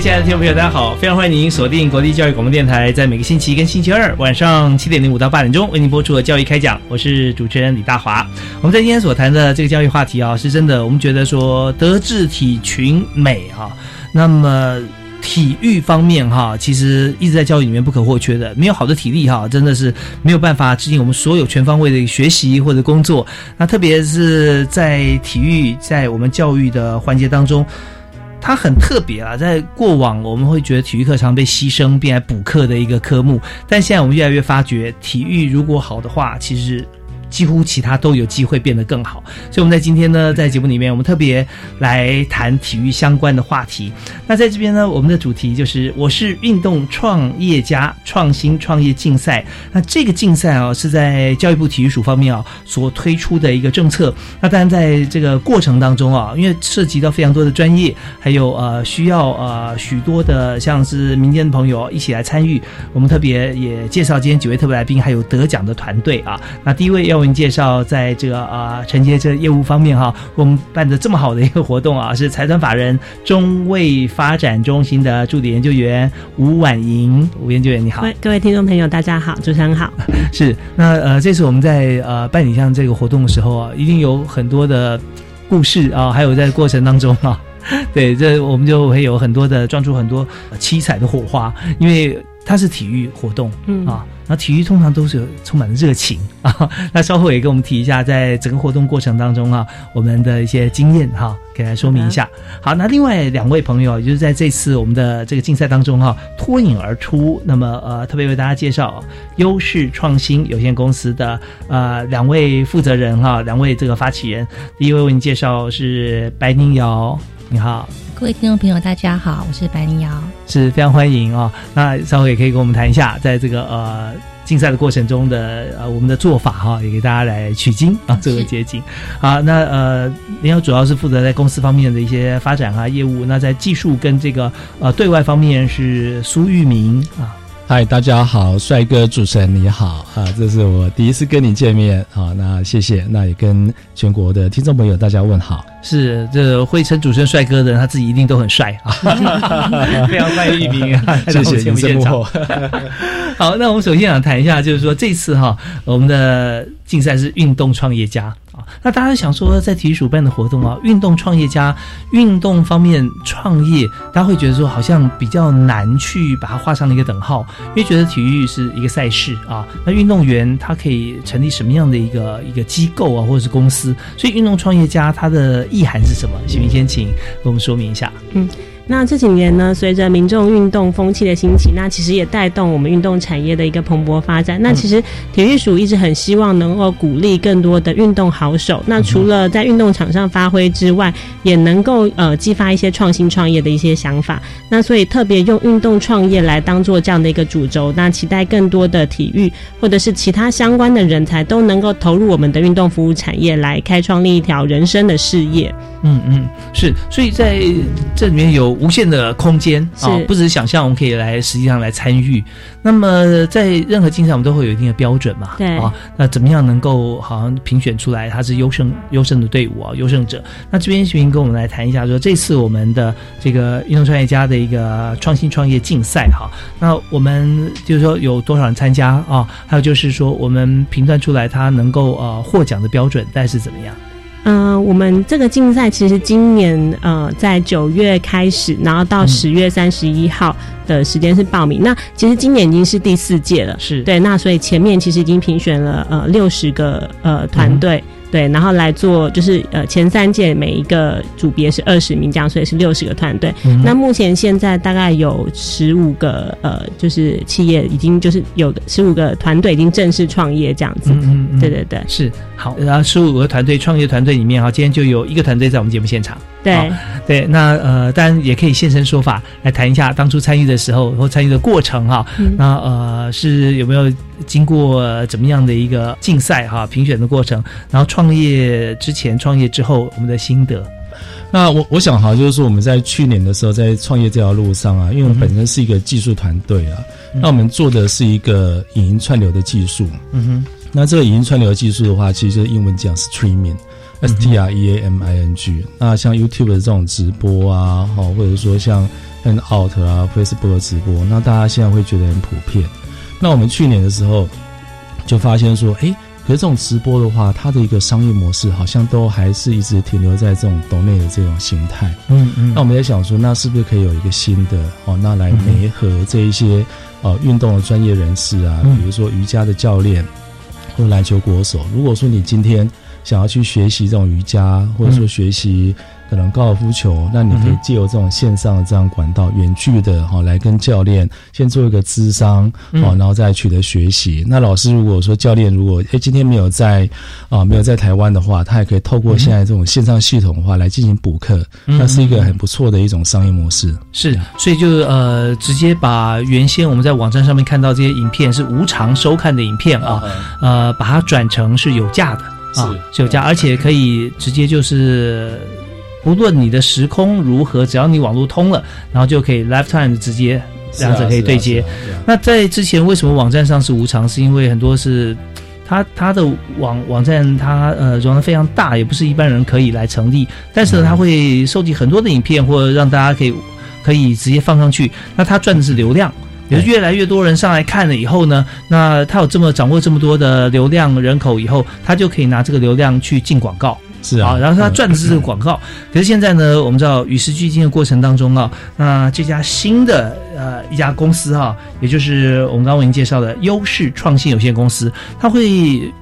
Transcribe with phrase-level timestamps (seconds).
[0.00, 0.94] 亲爱的听众朋友，大家好！
[0.94, 6.80] 非常欢迎您锁定国立教育广播电台，在每个星期一跟星期二晚上七点零五到八点钟为您播出的教育开讲。
[6.88, 8.24] 我是主持人李大华。
[8.60, 13.72] 我们在今天所谈的这个教育话题啊，是真的，我们觉得说德智体群美哈，
[14.12, 14.80] 那么
[15.20, 18.54] 体育方面哈，其实一直在教育里面不可或缺的。
[18.54, 23.26] 没有好的体力哈，真的是没有办法支撑我们所有全方位的学习或者工作。
[23.56, 27.66] 那特别是在体育在我们教育的环节当中。
[28.40, 36.86] 它很特别啊，在过往我们会觉得体育课常被牺牲，变来补课的一个科目，但现在我们越来越发觉，体育如果好的话，其实。
[37.30, 41.46] 几乎其他都有机会变得更好，所以我们在今天呢，在节目里面，我们特别
[41.78, 43.92] 来谈体育相关的话题。
[44.26, 49.44] 那在这边呢，我们的主题就是我是运动创业家创新创业竞赛。
[49.72, 54.14] 那这个竞赛啊，是在教育部体育署方面啊所推出的一个政策。
[54.40, 62.60] 那当然在这个过程当中啊，因为涉及到非常多的专业，还有呃需要呃许多的像是民间的朋友一起来参与。
[62.94, 66.40] 我们特别也介绍今天几位特别来宾，还有得奖的团队啊。
[66.64, 67.17] 那第一位要。
[67.18, 79.92] 为您介绍，在这个呃承接这业务方面哈，我们办的这么好的一个活动啊，是财团法人中卫发展中心的助理研究员吴婉莹，吴研究员你好， 各位听众朋友大家好，主持人好，
[80.32, 85.00] 是那呃这次我们在呃办理像这个活动的时候啊，一定有很多的
[85.48, 87.40] 故事啊，还有在过程当中啊，
[87.92, 90.26] 对，这我们就会有很多的撞出很多
[90.58, 93.86] 七彩的火花，因为它是体育活动，嗯。
[93.86, 94.04] 啊。
[94.28, 102.28] 那体育通常都是充满了热情 啊，那稍后也跟我们提一下，在整个活动过程当中啊，我们的一些经验哈，给大家说明一下。
[102.60, 109.02] 好，那另外两位朋友，就是在这次我们的这个竞赛当中哈，脱颖而出，那么呃，特别为大家介绍
[109.36, 114.46] 优势创新有限公司的呃两位负责人哈，两位这个发起人，
[114.78, 117.18] 第一位为你介绍是白宁瑶，
[117.50, 117.88] 你好。
[118.14, 120.10] 各位听众朋友，大家好，我是白灵瑶，
[120.46, 121.50] 是非常欢迎啊。
[121.72, 124.12] 那稍后也可以跟我们谈一下，在这个呃
[124.44, 128.82] 竞赛的过程中的呃我们的做法哈，也给大家来取经啊，做个捷径。
[129.18, 130.08] 好，那呃
[130.42, 137.37] 林瑶主要是负责在公司方面的一些发展啊业务，那在技术跟这个呃对外方面是苏玉明啊。
[137.70, 145.66] 嗨，大家好，帅哥主持人你好啊，这是我第一次跟你见面啊，那谢谢，那也跟全国的听众朋友大家问好。
[145.82, 148.90] 是，这会称主持人帅哥的人，他自己一定都很帅啊，
[150.08, 152.24] 非常欢迎玉明啊， 谢谢您现场。
[153.36, 155.54] 好，那我们首先想谈一下，就是说这次哈，
[155.84, 158.34] 我们的竞赛是运动创业家。
[158.82, 161.74] 那大家想说，在体育署办的活动啊，运动创业家，
[162.12, 173.94] 运动方面创业，大家会觉得说好像比较难去把它画上一个等号，因为觉得体育是一个赛事啊，那运动员他可以成立什么样的一个一个机构啊，或者是公司？
[174.16, 176.34] 所以运动创业家它的意涵是什么？
[176.46, 177.08] 请明先请
[177.42, 178.12] 跟我们说明一下。
[178.32, 178.48] 嗯。
[178.90, 184.60] 那这几年呢，随着民众运动风气的兴起，那其实也带动我们运动产业的一个蓬勃发展。
[184.62, 185.00] 那其实
[185.30, 188.82] 体育署一直很希望能够鼓励更多的运动好手。
[188.86, 191.12] 那除了在运动场上发挥之外，
[191.42, 194.40] 也能够呃激发一些创新创业的一些想法。
[194.70, 197.92] 那所以特别用运动创业来当做这样的一个主轴。
[197.94, 205.74] 那期待更多的体育或者是其他相关的人才都能够投入我们的运动服务产业，来开创另一条人生的事业。
[206.04, 206.90] 嗯嗯，是。
[207.10, 207.60] 所以在
[208.16, 208.77] 这里面有。
[208.78, 212.42] 无限的空间啊，不只是想象，我们可以来实际上来参与。
[212.82, 215.56] 那么在任何竞赛，我们都会有一定的标准嘛？
[215.58, 220.42] 对啊，那怎么样能够好像评选出来他是优胜优胜的队伍啊，优胜者？
[220.70, 226.48] 那这边徐跟我们来谈一下，说这次我们的这个运动创业家的一个创新创业竞赛哈，
[226.78, 229.46] 那我们就是说有多少人参加啊？
[229.66, 233.94] 还有就是说我们评断出来他能够呃获奖的标准大概是怎么样？
[234.44, 240.56] 嗯，我们这个竞赛其实今年呃在九月开始，然后到十月三十一号
[240.86, 241.80] 的时间是报名。
[241.82, 244.18] 那其实今年已经是第四届了，是对。
[244.20, 248.02] 那所以前面其实已经评选了呃六十个呃团队。
[248.30, 253.54] 对，然后来做就是呃前三届每一个组别是二十名这样，所以是六十个团队。
[253.84, 261.10] 那目前现在大概有十五个呃，就是企业已经就是有的十五个团队已经正式创业这样子。
[261.12, 262.76] 嗯嗯，对对对，是好。
[262.78, 266.36] 然后十五个团队创业团队里面哈，今天就有一个团队在我们节目现场。
[266.62, 266.92] 对
[267.26, 272.26] 对，那呃，当然也可以现身说法来谈一下当初参与的时候或参与的过程哈。
[272.56, 274.12] 那呃，是有没有
[274.46, 277.62] 经过怎么样的一个竞赛哈评选的过程？
[277.90, 280.86] 然后创业之前、创业之后，我们的心得。
[281.50, 286.98] 那我我想哈，就是说我们在去年的时候在创业这条路上啊，因为我们本身是一个技术团队啊，
[287.34, 290.06] 那我们做的是一个影音串流的技术。
[290.32, 293.76] 嗯哼，那这个影音串流技术的话，其实就是英文讲 streaming。
[294.20, 299.08] S T R E A M I N G，那像 YouTube 的这种直播啊，哈，或者说像
[299.44, 302.84] N Out 啊，Facebook 的直播，那大家现在会觉得很普遍。
[303.40, 304.48] 那我们去年的时候
[305.26, 306.14] 就发现说，哎，
[306.46, 312.14] 可是这种直播的话，它的一个商业模式好像都还是一直停留在这种抖内的这种形态。
[312.28, 312.72] 嗯嗯。
[312.74, 316.84] 那我们在想说，那是不是可以有一个新的哦，那来媒合这一些
[317.22, 320.24] 呃运动的专业人士啊，比如说瑜伽的教练
[320.96, 322.90] 或篮球国手，如果说你今天。
[323.24, 325.94] 想要去学习这种瑜伽，或者说学习
[326.30, 334.44] 可能高尔夫球，那你可以借由这种线上的这样管道，远距的哈来跟教练先做一个咨商，哦，然后再取得学习。
[334.46, 337.08] 那老师如果说教练如果哎今天没有在
[337.48, 343.96] 啊没有在台湾的话，他也可以透过现在这种线上系统的话来进行补课，那是一个很不错的一种商业模式。
[344.12, 350.22] 是，所以就呃直接把原先我们在网站上面看到这些影片是无偿收看的影片啊，
[350.60, 352.42] 呃把它转成是有价的。
[352.76, 353.22] 啊，是。
[353.22, 355.58] 有价，而且可以直接就是，
[356.22, 358.82] 不论你的时空如何，只要你网络通了，
[359.12, 360.60] 然后就可以 lifetime 直接
[360.98, 361.84] 两者可以对接。
[362.26, 364.28] 那在之前为什么网站上是无偿？
[364.28, 365.36] 是因为很多是
[365.86, 366.44] 它它的
[366.78, 370.46] 网网站它呃容量非常大，也不是一般人可以来成立。
[370.74, 373.54] 但是呢，它会收集很多的影片，或者让大家可以
[374.02, 375.10] 可以直接放上去。
[375.36, 376.32] 那它赚的是流量。
[376.70, 385.80] 有越来越多人上来看了以后呢，那他有这么掌握这么多的流量人口以后，他就可以拿这个流量去进广告，是啊，然后他赚的是这个广告。
[386.12, 395.70] 可是现在呢，我们知道与时俱进的过程当中啊，那这家新的呃一家公司哈，也就是我们刚刚为您介绍的优势创新有限公司，它会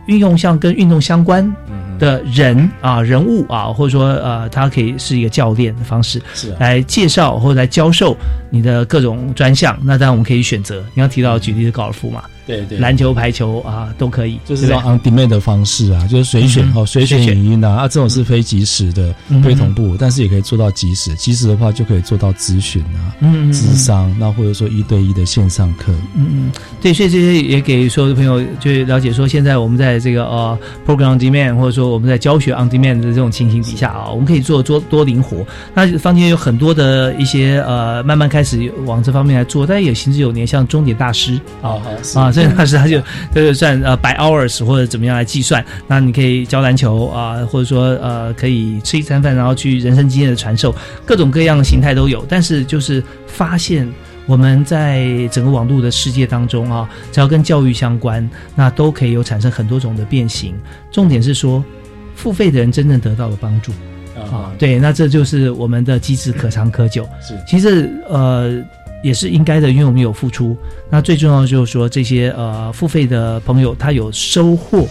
[0.06, 1.50] 运用像跟运动相关。
[1.98, 8.14] 的人啊，人物啊，或者说呃，他可以是一个教练的方式，是来介绍或者来教授
[8.50, 9.74] 你的各种专项。
[9.82, 12.24] 那当然我们可以选择，你要提到举例的高尔夫嘛。
[12.46, 19.12] 对对，篮球、排球啊都可以，就是用 on demand 的方式啊，就是随选哦，随选影音啊，啊，这种是非即时的，
[19.42, 21.12] 非同步，但是也可以做到即时。
[21.16, 35.44] 即时的话就可以做到咨询啊，嗯，咨商，那或者说一对一的线上课，嗯嗯，对，所以这些也给所有的朋友就了解说，现在我们在这个呃 program on demand，或者说我们在教学 on demand 的这种情形底下啊，我们可以做多多灵活。
[35.74, 41.76] 那坊间有很多的一些呃，慢慢开始往这方面来做，但也行之有年，像终点大师啊
[42.14, 42.32] 啊。
[42.32, 50.74] 钟点大师他就他就是算呃 by hours 或者怎么样来计算，那你可以教篮球啊，或者说呃可以吃一餐饭，然后去人生经验的传授，
[51.04, 52.24] 各种各样的形态都有。
[52.28, 53.88] 但是就是发现
[54.26, 60.54] 我们在整个网络的世界当中啊，只要跟教育相关，那都可以有产生很多种的变形。
[60.90, 61.64] 重点是说，
[62.14, 63.72] 付费的人真正得到了帮助
[64.16, 67.08] 啊，对，那这就是我们的机制可长可久。
[67.20, 68.62] 是，其实呃。
[69.02, 70.56] 也是应该的，因为我们有付出。
[70.90, 74.88] 那最重要的就是说，这些呃付费的朋友他有收获，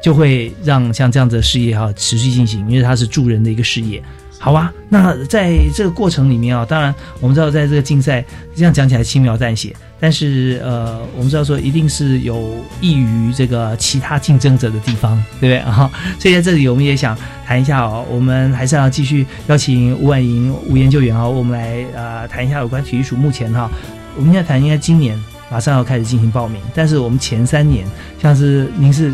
[0.00, 4.02] 就会让像这样子的事业哈持续进行，因为它是助人的一个事业。
[4.40, 15.90] 好吧，那在这个过程里面啊，当然我们知道，在这个竞赛这样讲起来轻描淡写，但是呃，我们知道说一定是有益于这个其他竞争者的地方，对不对啊？
[16.20, 23.68] 所以在这里我们也想谈一下哦，我们还是要继续邀请吴婉莹吴研究员啊，我们来呃谈一下有关体育署目前哈，
[24.16, 27.84] 我们现在谈应该今年马上要开始进行报名，但是我们前三年
[28.22, 29.12] 像是您是。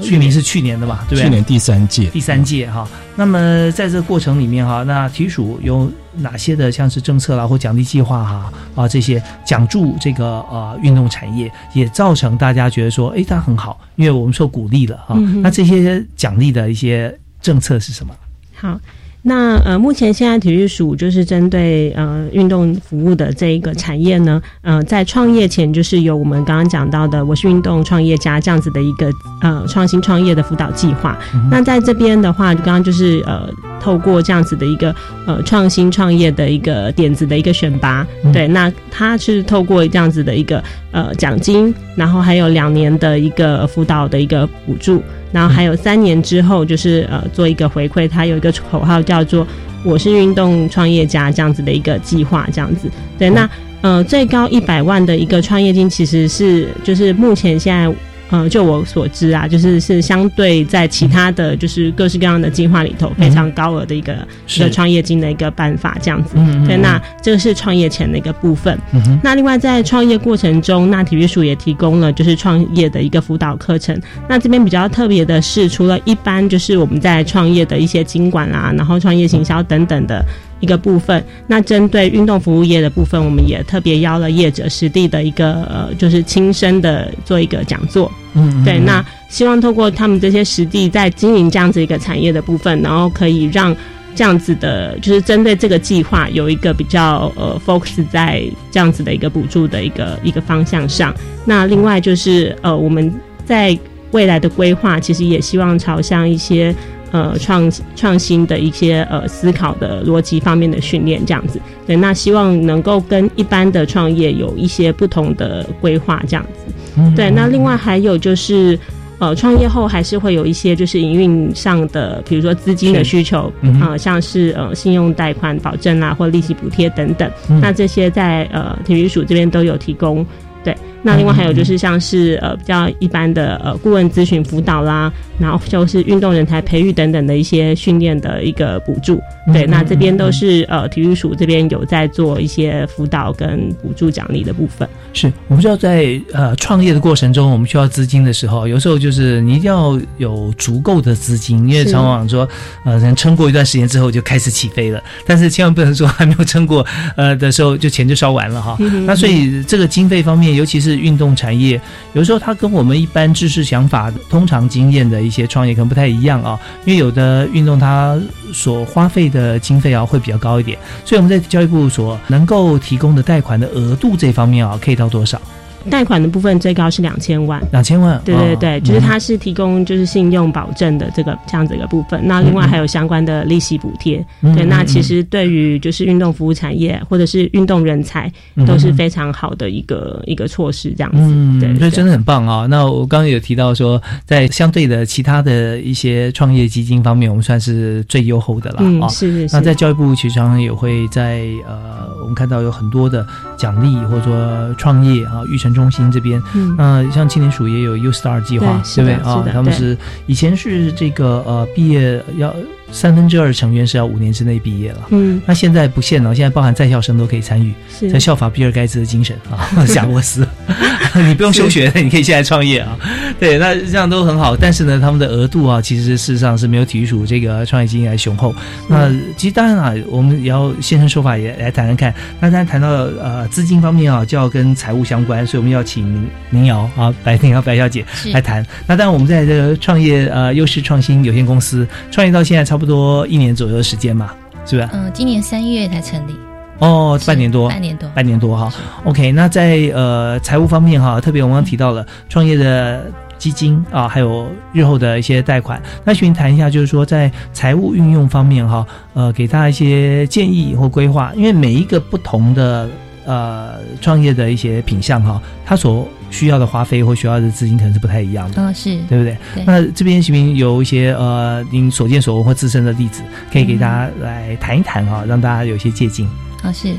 [0.00, 1.24] 去年是去年的嘛，对不对？
[1.24, 2.88] 去年第三届，第三届哈。
[3.16, 15.14] 那么在这个过程里面哈，那体署有哪些的像是政策啦或奖励计划哈啊这些奖助这个呃运动产业，也造成大家觉得说，哎，它很好，因为我们受鼓励了哈。
[15.42, 18.14] 那这些奖励的一些政策是什么？
[18.54, 18.80] 好。
[19.22, 29.10] 那呃，目前现在体育署就是针对呃运动服务的这一个产业呢，呃，在创业前就是有我们刚刚讲到的我是运动创业家这样子的一个
[29.42, 31.18] 呃创新创业的辅导计划。
[31.50, 33.46] 那在这边的话，刚刚就是呃
[33.78, 34.94] 透过这样子的一个
[35.26, 45.02] 呃创新创业的一个点子的一个选拔，对，那它是透过这样子的一个呃奖金，然后还有两年的一个辅导的一个补助。
[45.32, 49.46] 然后还有三年之后，就是呃做一个回馈，它有一个口号叫做
[49.84, 52.90] “我是运动创业家”这样子的一个计划，这样子。
[53.18, 53.48] 对，那
[53.80, 57.92] 呃最高一百万的一个创业金，其实是就是目前现在。
[58.30, 64.16] 呃，就我所知啊，就是是相对在其他的就是各式各样的计划里头非常高额的一个
[64.56, 66.36] 一个创业金的一个办法，这样子。
[66.66, 68.78] 对，那这个是创业前的一个部分。
[69.22, 74.00] 那另外在创业过程中，那体育署也提供了就是创业的一个辅导课程。
[74.28, 80.24] 那这边比较特别的是，除了一般就是我们在创业的一些经管啦，然后创业行销等等的。
[80.60, 88.10] 一个部分，那针对运动服务业的部分，我们也特别邀了业者实地的一个呃，就是亲身的做一个讲座。
[88.34, 93.74] 嗯，对，那希望透过他们这些实地在经营这样子一个产业的部分，然后可以让
[94.14, 101.14] 这样子的，就是针对这个计划有一个比较呃 focus 在这样子的一个补助的一个一个方向上。
[101.44, 103.12] 那另外就是呃，我们
[103.44, 103.76] 在
[104.10, 106.74] 未来的规划，其实也希望朝向一些。
[107.12, 116.72] 呃，创创新的一些呃思考的逻辑方面的训练，这样子，对，那希望能够跟一般的创业有一些不同的规划，这样子，
[117.16, 118.78] 对，那另外还有就是，
[119.18, 127.28] 呃，创业后还是会有一些就是营运上的，比如说资金的需求，啊，像是呃信用贷款保证啦，或利息补贴等等，
[127.60, 130.24] 那这些在呃体育署这边都有提供。
[130.62, 139.20] 对，那另外还有就是像是呃比较一般的呃顾问咨询辅导啦，然后就是运动人才培育等等的一些训练的一个补助。
[139.52, 144.86] 对，那这边都是呃体育署这边有在做一些辅导跟补助奖励的部分。
[145.14, 152.46] 是我们知道在呃创业的过程中，我们需要资金的时候，有时候就是你一定要有足够的资金，因为常往说
[152.84, 158.76] 呃能撑过一段时间之后就开始起飞了，但是千万不能说还没有撑过呃的时候就钱就烧完了哈。
[159.06, 160.50] 那所以这个经费方面。
[160.50, 161.80] 尤其是是运动产业，
[162.12, 166.58] 有时候它跟我们一般知识想法、通常经验的一些创业可能不太一样啊。
[166.84, 168.20] 因为有的运动它
[168.52, 175.40] 所花费的经费啊会比较高一点，所以我们在教育部所能够提供的贷款的额度这方面啊，可以到多少？
[175.88, 182.20] 贷款的部分最高是两千万，两千万，对对对，就是它是提供就是信用保证的这个这样子一个部分。
[182.24, 188.30] 那另外还有相关的利息补贴，对，那其实对于就是运动服务产业或者是运动人才
[188.66, 192.66] 都是非常好的一个一个措施，这样子，对，所以真的很棒啊。
[192.66, 199.08] 那我刚刚有提到说，在相对的其他的一些创业基金方面，我们算是最优厚的了啊。
[199.08, 199.56] 是是是。
[199.56, 205.69] 那在教育部其实常常也会在呃，我们看到有很多的奖励或者说创业啊，育成。
[205.72, 209.44] 中心这边，嗯，像青年署也有 U Star 计划，对不对啊？
[209.52, 209.96] 他们是
[210.26, 212.54] 以前是这个呃，毕业要。
[212.92, 217.72] 三分之二成员是要五年之内毕业了，嗯，那现在不限了，现在包含在校生都可以参与，
[218.10, 220.46] 在效法比尔盖茨的精神啊， 贾沃斯，
[221.26, 222.98] 你不用休学，你可以现在创业啊，
[223.38, 224.56] 对，那这样都很好。
[224.56, 228.54] 但是呢，他们的额度啊，其实事实上是没有体育署这个创业基金来雄厚。
[228.88, 232.12] 那其实当然啊，我们也要现身说法，也来谈谈看。
[232.40, 238.66] 那当然谈到呃资金方面啊，就要跟财务相关，所以我们要请宁瑶啊，白宁瑶白小姐来谈。
[238.86, 242.79] 那当然，我们在这个创业呃优势创新有限公司创业到现在差。
[242.80, 244.30] 差不多一年左右的时间嘛，
[244.64, 244.88] 是不是？
[244.94, 246.34] 嗯，今年三月才成立。
[246.78, 248.72] 哦，半年多，半年多，半年多哈。
[249.04, 253.04] OK，那在呃财务方面哈，特别我们刚提到了创业的
[253.36, 255.78] 基金啊，还有日后的一些贷款。
[256.04, 262.88] 那请谈一下，就是说在财务运用方面哈，呃，给大家一些建议或规划，因为每一个不同的。
[263.24, 269.36] 呃，创业的一些品相哈，他所需要的花费或需要的资金可能是不太一样的，嗯，是对不对？
[269.66, 273.22] 那这边行不行有一些呃，您所见所闻或自身的例子，
[273.52, 276.26] 可以给大家来谈一谈哈，让大家有一些借鉴。
[276.62, 276.94] 啊，是。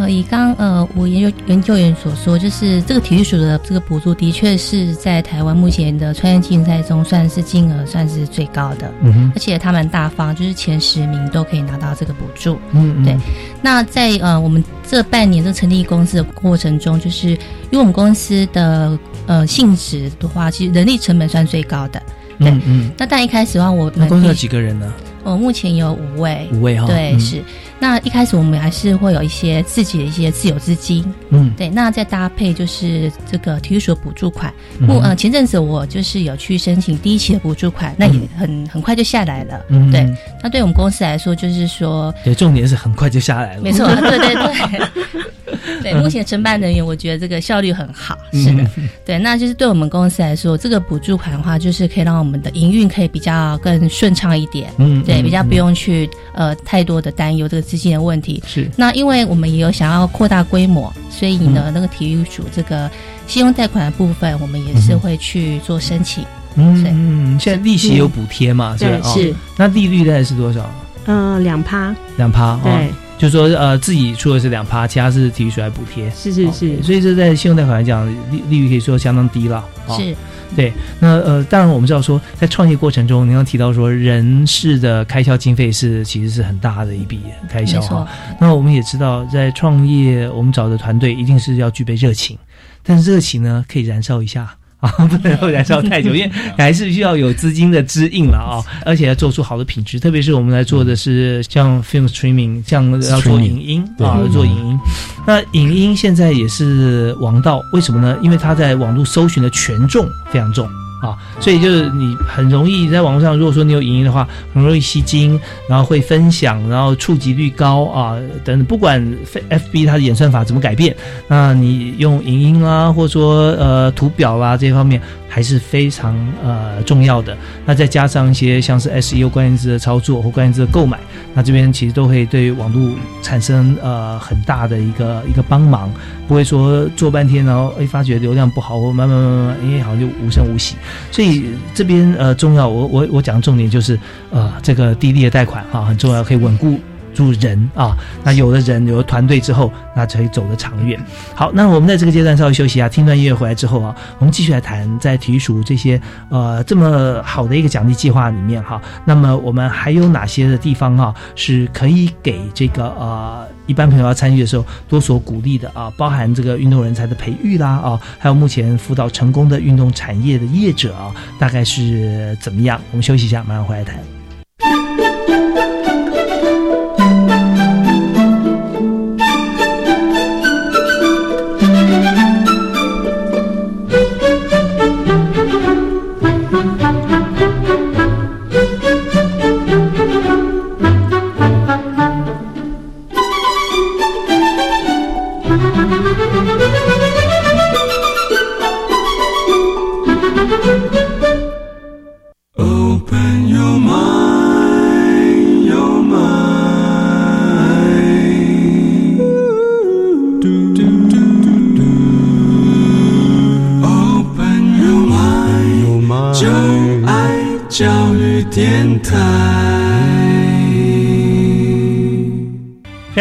[0.00, 8.90] 呃，以刚呃，我研究研究员所说，就是这个体育署的这个补助，的确是在台湾目前的创业竞赛中，算是金额算是最高的。
[9.02, 12.58] 嗯哼，而且他们大方，就是前十名都可以拿到这个补助。
[12.72, 13.16] 嗯嗯，对。
[13.60, 22.02] 那在呃，我们这半年这成立公司的过程中，就是因为我们公司的呃性质的话，其实人力成本算最高的。
[22.38, 22.90] 嗯嗯。
[22.96, 24.90] 那但一开始的话，我们公司有几个人呢？
[25.22, 27.44] 我目前有五位，五位哈，对，是。
[27.80, 31.68] 那一开始我们还是会有一些自己的一些自有资金，嗯，对。
[31.70, 40.06] 那再搭配就是这个体育所补助款，目呃前阵子我就是有去申请第一期的补助款，那也很很快就下来了，嗯，对。
[40.42, 45.22] 那对我们公司来说，就是说，对，重点是很快就下来了，没错，对对对。
[45.82, 48.66] 对，目前承办人员我觉得这个效率很好，是的，
[49.04, 49.18] 对。
[49.18, 58.42] 那就是对我们公司来说，这个补助款的话，就是可以让我们的营运可以比较更顺畅一点，嗯，对，比较不用去呃太多的担忧这个资金的问题。
[58.46, 58.70] 是。
[58.76, 62.90] 那因为我们也有想要扩大规模，所以呢，那个体育组这个
[63.26, 66.24] 信用贷款的部分，我们也是会去做申请。
[66.56, 68.76] 嗯，现在利息有补贴嘛？
[68.78, 69.34] 对，是。
[69.56, 70.68] 那利率大概是多少？
[71.06, 71.94] 嗯，两趴。
[72.16, 72.90] 两趴，对。
[73.20, 76.10] 就说呃，自己出的是两趴，其他是体育署来补贴。
[76.12, 79.62] 是是是，所以这在信用贷款来讲，利利率可以说相当低了。
[79.90, 80.16] 是，
[80.56, 80.72] 对。
[80.98, 88.08] 那呃，当然我们知道说，在创业过程中，您刚提到说，人事的开销经费是其实是很大的一笔开销哈。
[88.40, 92.38] 那我们也知道，在创业，我们找的团队一定是要具备热情，
[92.82, 94.48] 但是热情呢，可以燃烧一下。
[94.80, 100.00] 啊， 不能够燃烧太久，因为 还是需要有资金的支应了啊，而且要做出好的品质。
[100.00, 104.78] 特别是我们来做的是像 film streaming，像要做影音啊，要做影音。
[105.26, 108.18] 那影音现在也是王道，为什么呢？
[108.22, 110.68] 因为它在网络搜寻的权重非常重。
[111.00, 118.64] 啊，所以就是你很容易在网络上，如果说你有影音的话，很容易吸睛，然后会分享，然后触及率高啊等。
[118.64, 119.02] 不管
[119.48, 120.94] F B 它的演算法怎么改变，
[121.26, 125.00] 那你用影音啊，或者说呃图表啦这方面。
[125.30, 127.34] 还是非常呃重要的。
[127.64, 130.98] 那再加上一些像是 SEO 关键字的操作或关键字的购买，
[131.32, 135.90] 那这边其实都会对网络产生呃很大的一个一个帮忙。
[136.26, 140.76] 不会说做半天，然后哎发觉流量不好，或慢慢慢慢，哎好像就无声无息。
[141.10, 141.44] 所以
[141.74, 143.98] 这边呃重要，我我我讲重点就是
[144.30, 146.78] 呃这个低利的贷款啊很重要，可以稳固。
[147.14, 150.98] 助人啊，那有了人，有了团队之后，那才走得长远。
[151.34, 156.00] 好，那我们在这个阶段稍微休息啊，听段音乐回来之后啊，我们继续来谈在体育署这些
[156.30, 165.92] 呃这么好的一个奖励计划里面哈，那么我们还有哪些的地方哈是可以给这个呃一般朋友要参与的时候多所鼓励的啊？
[165.96, 172.80] 包含这个运动人才的培育啦啊，还有目前辅导成功的运动产业的业者啊，大概是怎么样？
[172.90, 173.96] 我们休息一下，马上回来谈。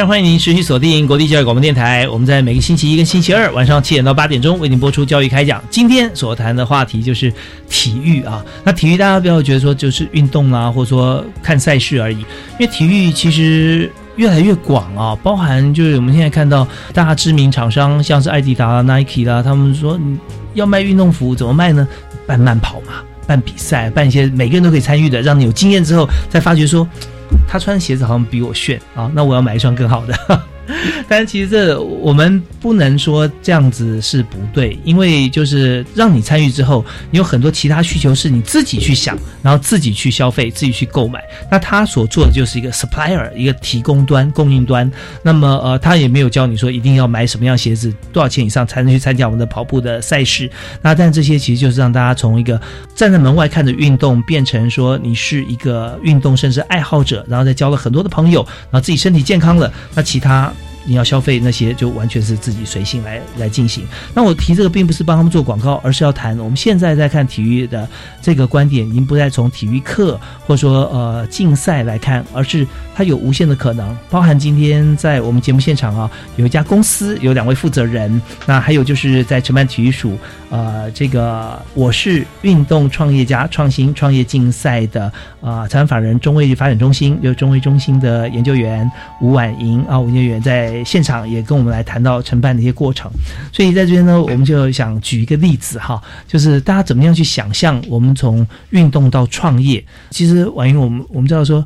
[0.09, 2.09] 欢迎您持续锁定国立教育广播电台。
[2.09, 5.63] 我们在每个星期一跟星期二晚上七点到八点钟为您播出教育开讲。
[5.69, 7.31] 今天所谈的话题就是
[7.69, 8.43] 体育啊。
[8.63, 12.25] 那体育大家不要觉得说就是运动啊，或者说看赛事而已，因
[12.61, 19.99] 为体育其实越来越广啊，包含就是我们现在看到大知名厂商，像是艾迪达、Nike 啦，他们说
[20.55, 21.87] 要卖运动服怎么卖呢？
[22.25, 22.93] 办慢跑嘛，
[23.27, 26.87] 办比赛，办一些每个人都可以参与的，让你有经验之后，再发觉说。
[27.47, 30.13] 他穿的鞋子好像比我炫啊，那我要买一双更好的。
[31.07, 41.23] 但其实这我们不能说这样子是不对，因为就是让你参与之后，你有很多其他需求是你自己去想，然后自己去消费，自己去购买。
[41.51, 44.89] 那他所做的就是一个 supplier，一个提供端、供应端。
[45.23, 50.49] 那么呃，他也没有教你说一定要买什么样鞋子，多少钱以上才能去参加我们的跑步的赛事。
[50.81, 52.61] 那但这些其实就是让大家从一个
[52.95, 60.53] 站在门外看着运动，变成说你是一个运动甚至爱好者，然后再交了很多的朋友，然后自己身体健康了，那其他。
[60.89, 63.85] 你要消费那些，就完全是自己随性来来进行。
[64.11, 67.87] 那我提这个，并不是帮他们做广告，而是要谈我们现在在看体育的
[68.23, 73.95] 这个观点，已经不再从体育课或者说呃竞赛来看，而是它有无限的可能。
[74.09, 80.17] 包含今天在我们节目现场啊，有一家公司有两位负责人，那还有就是在承办体育署
[80.49, 88.89] 呃这个我是运动创业家创新创业竞赛的啊财产法人中卫发展中心，有中卫中心的研究员
[89.21, 90.78] 吴婉莹啊，吴研究员在。
[90.79, 93.11] 在现场也跟我们来谈到承办的一些过程，
[93.51, 99.83] 所以在这边呢，我们就想举一个例子哈，就是大家怎么样去想象我们从运动到创业。
[100.09, 101.65] 其实婉莹，我们我们知道说，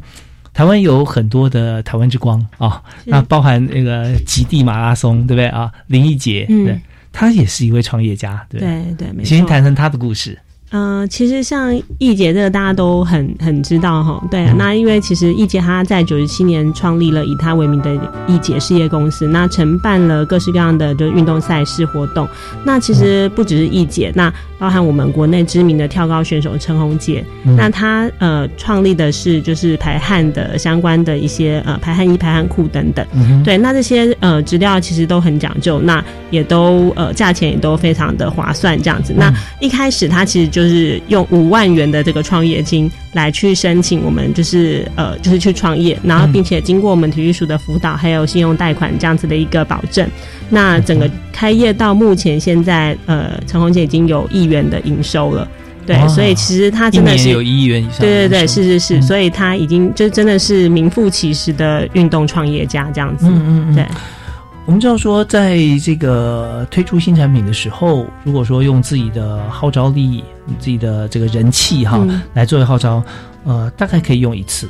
[0.54, 5.72] 台湾有很多的台湾之光啊，那包含那个极地马拉松，对不对啊？
[5.88, 6.80] 林奕杰，对，
[7.12, 8.60] 他也是一位创业家，对
[8.98, 10.38] 对对，先谈谈他的故事。
[10.74, 14.52] 嗯，其实像易杰这个大家都很很知道哈，对。
[14.58, 17.96] 那因为其实易杰他在九十七年创立了以他为名的
[18.28, 22.28] 易杰事业公司，那承办了各式各样的就运动赛事活动。
[22.66, 27.24] 那其实不只是易杰，那包含我们国内知名的跳高选手陈宏杰，
[27.56, 33.06] 那他呃创立的是就是排汗的相关的一些呃排汗衣、排汗裤等等。
[33.44, 39.14] 对，那这些呃资料其实都很讲究，那也都呃价钱也都非常的划算这样子。
[39.16, 39.32] 那
[39.62, 50.08] 一开始他其实就就是用五万元的这个创业金来去申请，我们就是呃，就是去创业，然后并且经过我们体育署的辅导，还有信用贷款这样子的一个保证，
[50.50, 55.46] 那整个开业到目前现在，呃，陈红姐已经有亿元的营收了，
[55.86, 63.86] 对，所以其实他真的是有一亿元以上，对对对，是是是，所以他已经就真的是名副其实的运动创业家这样子，嗯嗯嗯，对。
[64.66, 70.24] 我们知道说，在这个推出新产品的时候，如果说用自己的号召力、
[70.58, 72.02] 自己的这个人气哈
[72.34, 73.04] 来作为号召，
[73.44, 74.70] 呃，大概可以用一次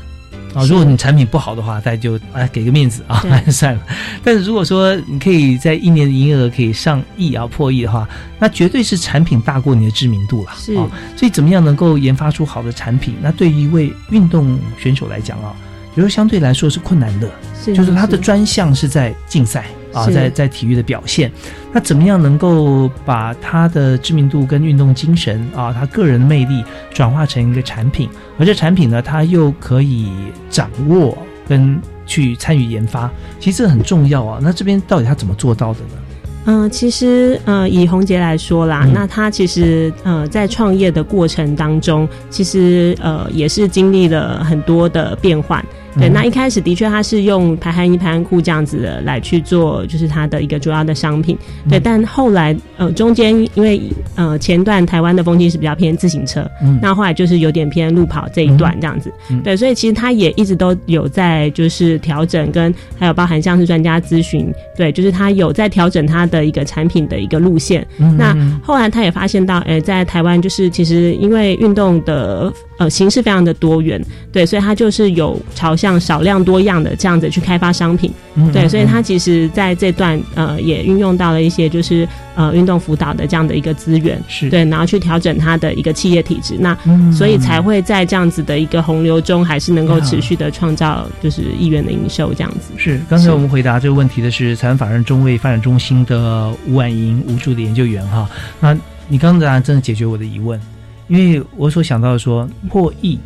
[0.56, 0.66] 啊。
[0.66, 3.82] 如果你产品不好的话，大家就哎给个面子啊， 算了。
[4.24, 10.50] 但是如果说你可以在一年的营业额可以上亿啊、破亿的话，那绝对是产品大过你的知名度了
[10.82, 10.90] 啊。
[11.16, 13.14] 所以怎么样能够研发出好的产品？
[13.22, 15.54] 那对于一位运动选手来讲啊，
[15.96, 17.30] 比如相对来说是困难的，
[17.74, 19.66] 就是他的专项是在竞赛。
[19.94, 21.32] 啊，在在体育的表现，
[21.72, 30.12] 那怎么样能够把他的知名度跟运动精神啊，他个人的魅力转化成一个产品，而这产品呢，他又可以
[30.50, 31.16] 掌握
[31.48, 33.08] 跟去参与研发，
[33.40, 34.40] 其实这很重要啊。
[34.42, 36.02] 那这边到底他怎么做到的呢？
[36.46, 45.64] 嗯，其实呃，以红杰来说啦，那他其实呃，在创业的过程当中，其实呃，也是经历了很多的变换。
[45.96, 51.38] 对，那一开始的确他是用排汗衣、排汗裤这样子的来去做，就是他的一个主要的商品。
[51.70, 53.80] 对，但后来呃中间因为
[54.16, 56.50] 呃前段台湾的风气是比较偏自行车，
[56.82, 59.14] 那后来就是有点偏路跑这一段这样子。
[59.44, 67.86] 对，所以其实他也一直都有在就是调整，跟还有包含像是专家咨询，对，就是他有在调整他的一个产品的一个路线。
[68.18, 72.52] 那后来他也发现到，哎，在台湾就是其实因为运动的。
[72.78, 78.12] 呃，形式非常的多元，对，所以它就是有朝向少量多样的这样子去开发商品，
[78.52, 86.76] 对，所以它其实在这段呃也运用到了一些就是呃运动辅导的这样的一个资源，是对，然后去调整它的一个企业体制，那
[87.12, 92.74] 所以才会在这样子的一个洪流中，还是能够持续的创造就是亿元的营收这样子。
[92.78, 98.28] 是，刚才我们回答这个问题的是财湾法人中卫发展中心的吴婉莹吴助的研究员哈，
[98.60, 98.76] 那
[99.08, 100.60] 你刚才真的解决我的疑问。
[101.08, 103.20] 因为我所想到的说破亿，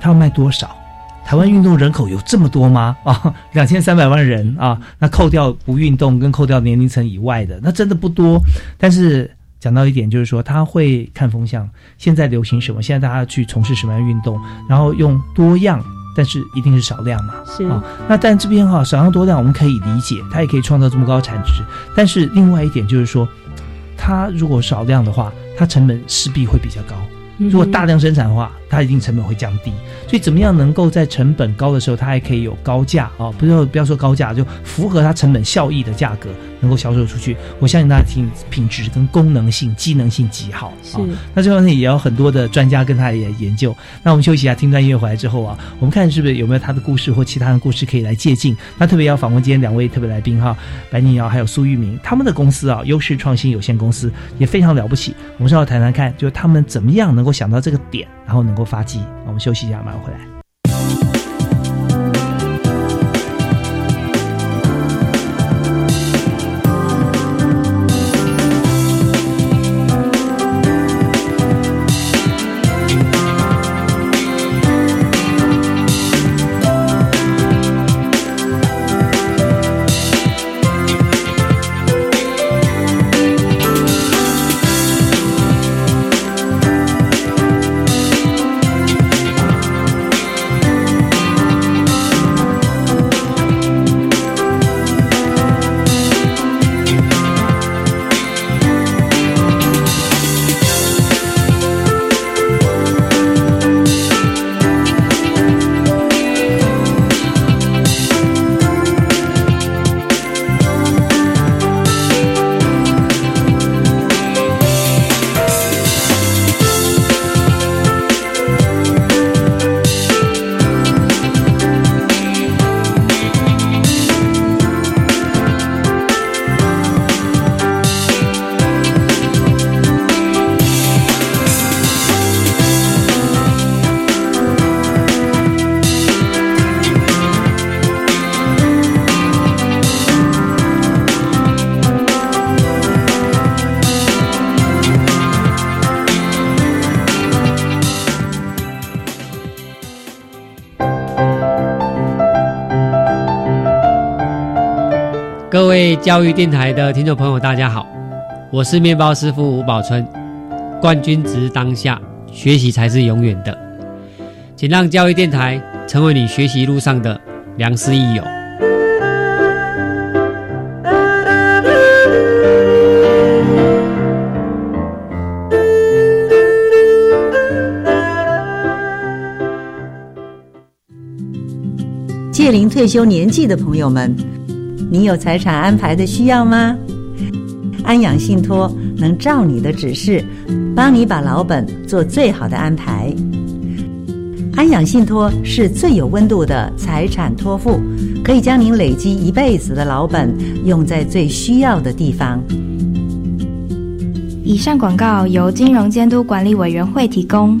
[0.00, 0.70] 它要卖多少？
[1.26, 2.94] 台湾运动人口有这么多吗？
[3.02, 8.38] 啊，两千三百万人啊，那扣掉不运动跟扣掉年龄层以外的，那真的不多。
[8.76, 12.82] 但是讲到一点，就是说他会看风向，现在流行什么？
[12.82, 14.38] 现在大家去从事什么样运动？
[14.68, 15.82] 然后用多样，
[16.14, 17.32] 但是一定是少量嘛？
[17.46, 17.82] 是啊。
[18.06, 21.62] 那但这边哈少量多量，我们可以理解，它也可以创造这么高产值。
[21.96, 23.26] 但是另外一点就是说，
[23.96, 26.94] 它如果少量的话，它成本势必会比较高。
[27.38, 29.72] 如果大量生产的话，它一定成本会降低。
[30.06, 33.30] 所以怎么样能够在成本高的时候，它还可以有高价啊？
[33.38, 36.28] 不要不要说高价，就符合它成本效益的价格
[36.60, 37.36] 能够销售出去。
[37.58, 41.00] 我相信大家品品质跟功能性、机能性极好啊。
[41.34, 43.74] 那这方面也有很多的专家跟他也研究。
[44.02, 48.56] 那我们休息一下，听段音乐回来之后啊，我们看是不是有没有他的故事或其他的故事可以来借鉴。
[48.78, 50.56] 那特别要访问今天两位特别来宾哈，
[50.90, 55.14] 白宁瑶还有苏玉明，他们的公司啊，优势创新有限公司也非常了不起。
[55.38, 59.04] 我们稍后谈谈看，就是他们怎么样能够想到这个点，然后能够发迹。
[59.26, 60.33] 我们休息一下，马上回来。
[156.04, 157.86] 教育电台的听众朋友，大家好，
[158.52, 160.06] 我是面包师傅吴宝春。
[160.78, 161.98] 冠军值当下，
[162.30, 163.58] 学习才是永远的。
[164.54, 167.18] 请让教育电台成为你学习路上的
[167.56, 168.22] 良师益友。
[182.30, 184.14] 届龄退休年纪的朋友们。
[184.94, 186.72] 你有财产安排的需要吗？
[187.82, 190.24] 安养信托能照你的指示，
[190.72, 193.12] 帮你把老本做最好的安排。
[194.54, 197.80] 安养信托是最有温度的财产托付，
[198.22, 200.32] 可以将您累积一辈子的老本
[200.64, 202.40] 用在最需要的地方。
[204.44, 207.60] 以上广告由金融监督管理委员会提供。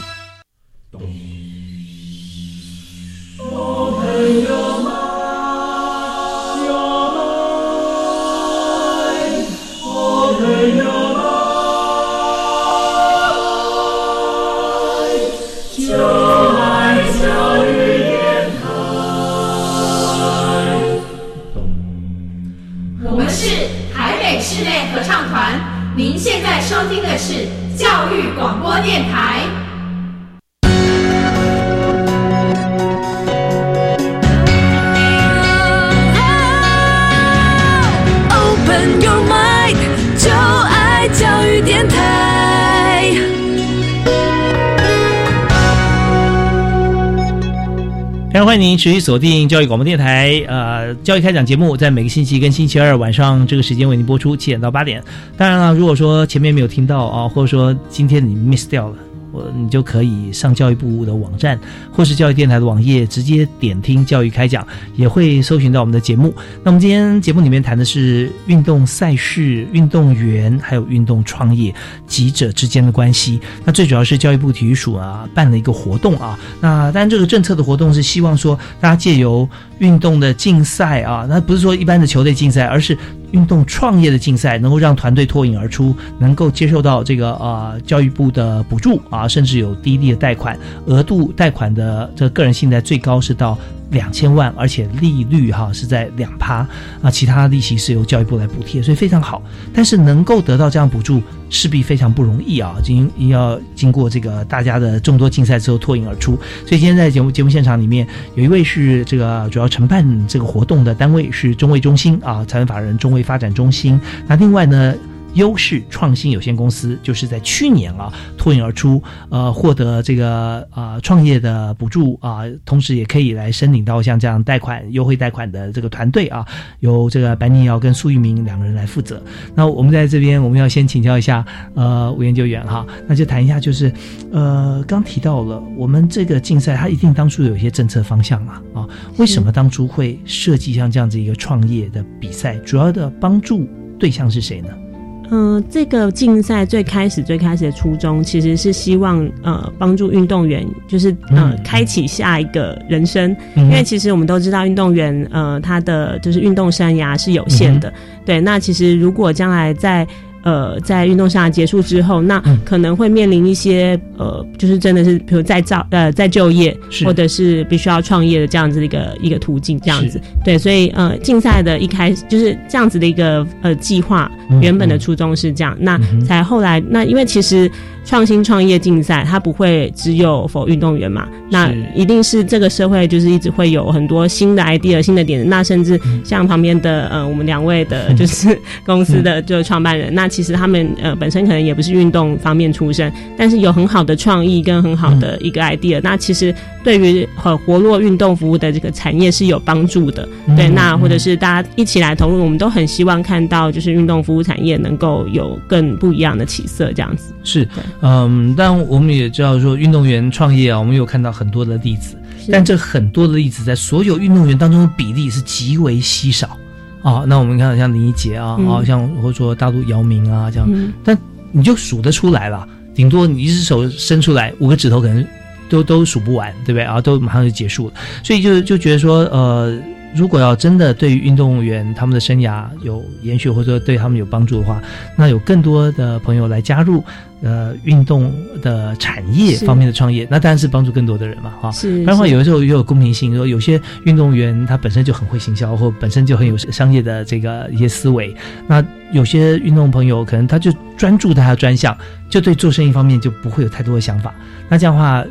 [1.01, 1.07] 哦，
[23.03, 25.59] 我们是海美室内合唱团，
[25.95, 29.40] 您现在收听的是教育广播电台。
[48.31, 55.03] 非常欢迎您持续锁定教育广播电台，呃，教育开讲节目在每个星期跟星期二晚上这个时间为您播出，七点到八点。
[55.35, 58.95] 当然了，如果说前面没有听到啊，或者说今天你 miss 掉了。
[59.31, 61.59] 我你就可以上教育部的网站，
[61.91, 64.65] 或是教育电台的网页，直接点听教育开讲，
[64.95, 66.33] 也会搜寻到我们的节目。
[66.63, 71.73] 那我们今天节目里面谈的是运动赛事、运动员还有运动创业
[72.05, 73.39] 几者之间的关系。
[73.63, 79.47] 那最主要是教育部体育署啊办了一个活动啊，那当然这个政策的活动是希望说大家借由
[79.81, 82.97] 运动的竞赛啊，那不是说一般的球队竞赛，而是。
[83.31, 93.57] 运动创业的竞赛能够让团队脱颖而出，能够接受到这个呃教育部的补助啊，甚至有低利的贷款额度，贷款的这个个人信贷最高是到。
[93.91, 96.67] 两千万，而且利率哈是在两趴
[97.01, 99.41] 啊，其他利息是由教育部来补贴，所以非常好。
[99.73, 106.31] 但是能够得到这样补助，势必非常不容易啊，经要经过这个大家的众多竞赛之后脱颖而出。
[106.65, 113.99] 所以今天在节目节目现场里面，有一位是这个主要承办这个活动的单位是中卫中心啊，财产法人中卫发展中心。
[114.27, 114.95] 那另外呢？
[115.33, 126.45] 优势创新有限公司就是在去年啊脱颖而出，呃，获得这个呃创业的补助啊，同时也可以来申领到像这样贷款优惠贷款的这个团队啊，
[126.79, 129.21] 由这个白宁瑶跟苏玉明两个人来负责。
[129.55, 133.91] 那我们在这边，我们要先请教一下呃吴研究员哈，那就谈一下就是
[134.31, 142.55] 呃刚提到了我们这个竞赛，它一定当初有一些政策方向嘛啊，为什么当初会设计像这样子一个创业的比赛？
[142.65, 143.67] 主要的帮助
[143.99, 144.69] 对象是谁呢？
[145.33, 153.33] 嗯，这个竞赛最开始最开始的初衷，其实是希望呃帮助运动员，就是呃开启下一个人生。
[153.55, 157.91] 因为其实我们都知道，运动员呃他的就是运动生涯是有限的。
[158.25, 160.05] 对，那其实如果将来在
[160.43, 166.75] 呃，在运动生涯结束之后，那可能会面临一些呃，就是真的是，比如再造呃再就业，
[167.05, 170.19] 或者是必须要创业的这样子的一个一个途径，这样子。
[170.43, 177.71] 对，所以呃，竞赛的一开始就是这样子的一个呃计划，原本的初衷是这样，那才后来那因为其实。
[178.03, 181.27] 创新创业竞赛，它不会只有否运动员嘛？
[181.49, 185.47] 那一定是这个社会就是一直会有很多新的 idea、新的点子。
[185.47, 195.99] 那甚至像旁边的呃，我们两位的就是 公司的就创办人，那其实他们呃本身可能也不是运动方面出身，但是有很好的创意跟很好的一个 idea。
[196.01, 200.27] 那其实对于很活络运动服务的这个产业是有帮助的。
[200.57, 207.67] 对，那或者是大家一起来投入，我们都很希望看到就是运动服务产业能够有更不一样的起色，这样子是。
[208.01, 212.17] 嗯，但我们也知道说运动员创业啊，我们有看到很多的例子。
[212.51, 216.57] 但这很多的例子在所有运动员当中的比例是极为稀少
[217.03, 217.23] 啊。
[217.27, 220.67] 那我们看像林一杰啊，啊，像或者说大陆姚明啊这样，
[221.03, 221.17] 但
[221.51, 225.23] 你就数得出来了，顶多你一只手伸出来，五个指头可能
[225.69, 226.83] 都都数不完，对不对？
[226.83, 227.93] 啊都马上就结束了。
[228.23, 229.77] 所以就就觉得说，呃。
[230.15, 234.81] 如果要真的对于运动员他们的生涯有延续，或者说对他们有帮助的话，
[235.15, 237.03] 那有更多的朋友来加入，
[237.41, 241.71] 呃，运动的产业方面的创业，那当然是帮助更多的人嘛，哈。
[241.71, 241.99] 是。
[241.99, 248.35] 不然的话，有的时候也有公平性，说有些运动员他本身就很会行销，或本身就很有商业的这个一些思维，
[248.67, 251.97] 那有些运动朋友可能他就专注他的专项，
[252.29, 254.35] 就对做生意方面就不会有太多的想法，
[254.67, 255.23] 那这样的话，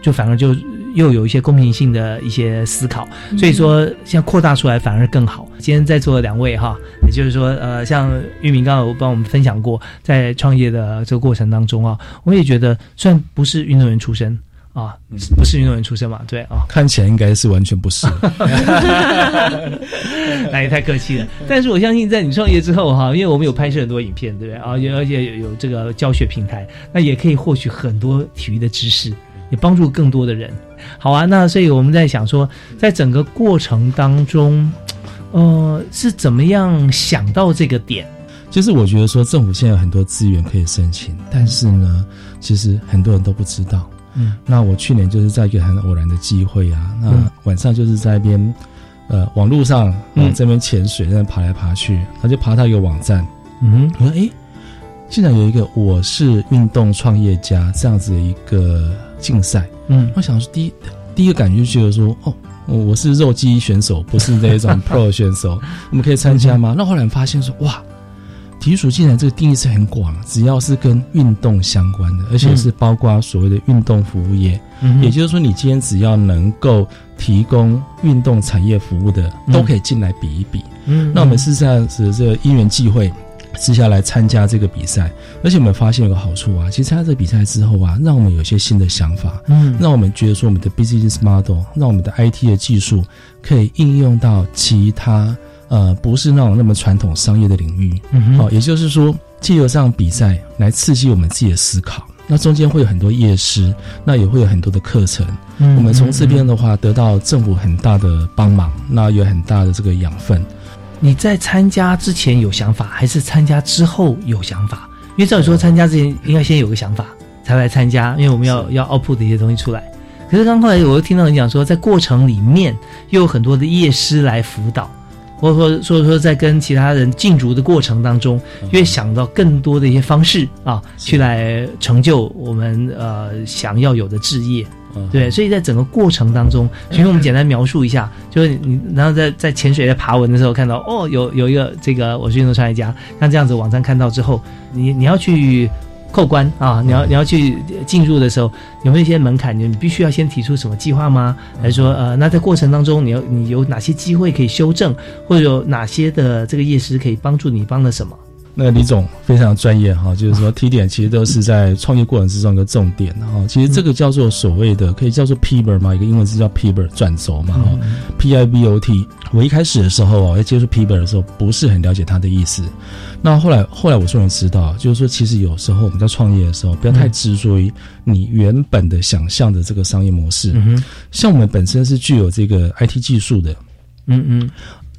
[0.00, 0.54] 就反而就。
[0.94, 5.46] 又有一些公平性的一些思考，所以说现在扩大出来反而更好。
[5.58, 6.76] 今天在座的两位哈，
[7.06, 14.38] 也就是说，呃，像玉明刚刚有帮我们分享过，在创业的这个过程当中啊，我也觉得虽然不是运动员出身
[14.72, 14.94] 啊，
[15.36, 18.06] 不是运动员出身嘛，对啊，看起来应该是完全不是，
[20.52, 21.26] 那也太客气了。
[21.48, 24.70] 但是我相信，在你创业之后哈，因为我们有拍摄很多影片，对不对啊？
[24.96, 29.12] 而且有有这个教学平台，那也可以获取很多体育的知识，
[29.50, 30.50] 也帮助更多的人。
[30.98, 34.72] 好啊，那所以我们在想说，在整个过程当中，
[35.32, 38.06] 呃，是怎么样想到这个点？
[38.50, 42.04] 就是我觉得说，政府现在有很多资源可以申请，但是呢，
[42.40, 43.88] 其实很多人都不知道。
[44.14, 47.12] 嗯，那我去年就是在一个很偶然的机会啊，那
[47.44, 48.54] 晚上就是在一边，
[49.08, 53.24] 呃，网络上往这边潜水，在那爬来爬去，他就爬到一个网站，
[53.62, 54.28] 嗯，我说哎，
[55.08, 59.68] 竟然有一个我是运动创业家这样子的一个竞赛。
[59.88, 60.72] 嗯，我想说，第一
[61.14, 62.34] 第一个感觉就觉得说，哦，
[62.66, 66.74] 我是肉鸡选手，不是那种 pro 选手，我们可以参加吗？
[66.76, 67.82] 那后来发现说，哇，
[68.60, 74.60] 体育署竟然这个定义是很广，只要是跟运动相关的，而且是包括所谓的运动服务业，
[75.02, 76.86] 也就是说，你今天只要能够
[77.18, 80.62] 提供运动产业服务的，都可以进来比一比。
[80.86, 83.12] 嗯，那我们事实上是，这个因缘际会。
[83.58, 85.10] 之下来参加这个比赛，
[85.42, 93.04] 而且我们发现有个好处啊，其实参加这个比赛之后啊，让我们有些新的想法，嗯，让我们觉得说我们的 business model，让我们的 IT 的技术
[93.42, 95.36] 可以应用到其他
[95.68, 105.26] 呃不是那种那么传统商业的领域，嗯，好，也就是说，借由这样比赛来刺激我们自己的思考，那中间会有很多夜师，那也会有很多的课程，
[105.58, 110.44] 嗯，我们从这边的话得到政府很大的帮忙，那有很大的这个养分。
[111.02, 114.86] 你在参加之前有想法，还是参加之后有想法？
[115.16, 117.06] 因为照理说，参加之前应该先有个想法，
[117.42, 118.14] 才来参加。
[118.18, 119.82] 因为我们要要 output 的一些东西出来。
[120.30, 122.76] 可是刚后来我又听到你讲说，在过程里面
[123.08, 124.90] 又有很多的业师来辅导，
[125.38, 134.66] 或者说说说在跟其他人竞逐的过程当中，越想到更多的一些方式啊，去来成就我们呃想要有的置业。
[135.10, 144.40] 对，所以在整个过程当中，其实我们简单描述一下，就是你然后在在潜水在爬文的时候看到，哦，有有一个这个我是运动创业家，像这样子网站看到之后，
[144.72, 145.70] 你你要去
[146.12, 148.50] 扣关啊，你要你要去进入的时候，
[148.84, 149.56] 有没有一些门槛？
[149.56, 151.36] 你你必须要先提出什么计划吗？
[151.62, 154.94] 还是说呃，那在过程当中，你要你有哪些机会可以修正，
[155.26, 158.16] 或者有哪些的这个业师可以帮助你帮了什么？
[158.54, 163.46] 那李总非常专业哈，就是说提点其实都是在创业过程之中一个重点哈。
[163.48, 167.78] 其实这个叫做所谓的可以叫做 pivot 嘛，一个英文字叫 pivot 转轴嘛哈
[168.18, 169.06] ，P I V O T。
[169.32, 172.62] 我一开始的时候啊，在接触 pivot 的时候不是很了解它的意思。
[173.22, 180.52] 那后来后来我终于知道，就是说其实有时候我们在创业的时候，不要太执着于你原本的想象的这个商业模式。
[181.12, 183.54] 像我们本身是具有这个 I T 技术的，
[184.06, 184.50] 嗯嗯。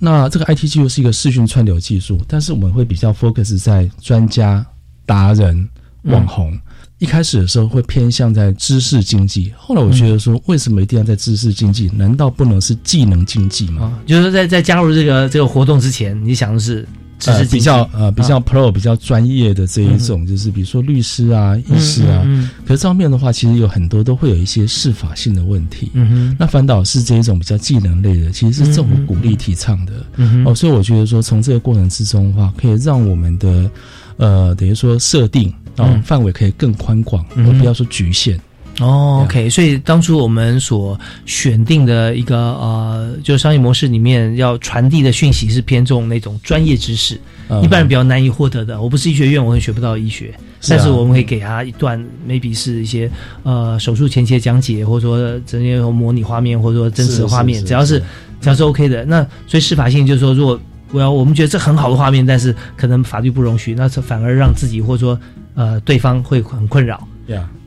[0.04, 4.66] 那这个 IT 技术是一个视讯串流技术，但是我们会比较 focus 在专家、
[5.06, 5.70] 达人、
[6.06, 6.60] 网红。
[6.98, 11.88] 一开始的时候会偏向在知识经济，后来我觉得说，为什么一定要在知识经济？
[11.94, 14.00] 难道不能是技能经济吗？
[14.08, 16.88] 就是在在加入这个这个活动之前，你想的是？
[17.26, 22.24] 呃，比较呃比较 pro 比较专业的这一种，就是比如说律师啊、医师啊。
[22.66, 25.92] 可是这方面的话，其实有很多都会有一些适法性的问题。
[26.40, 29.94] 那反倒是这一种比较技能类的，其实是政府鼓励提倡的。
[30.16, 33.70] 嗯哦，所以我觉得说，从这个过程之中的话，可以让我们的
[34.18, 38.40] 呃等于说设定啊范围可以更宽广，而不要说局限。
[38.80, 47.20] 哦，OK，所以当初我们所选定的一个呃，就商业模式里面要传递的讯息是偏重那种专业知识，
[47.62, 48.82] 一般人比较难以获得的。
[48.82, 50.34] 我不是医学院，我也学不到医学，
[50.68, 53.12] 但是我们可以给他一段，maybe 是一些
[53.44, 58.02] 呃手术前期的讲解，或者说这些模拟画面，或者说真实的画面，只要是
[58.40, 59.06] 只要是 OK 的。
[59.06, 60.60] 那所以司法性就是说，如果
[60.92, 65.20] 我要我们觉得这很好的画面，但是可能法律不容许，那反而让自己或者说
[65.56, 67.06] 呃对方会很困扰。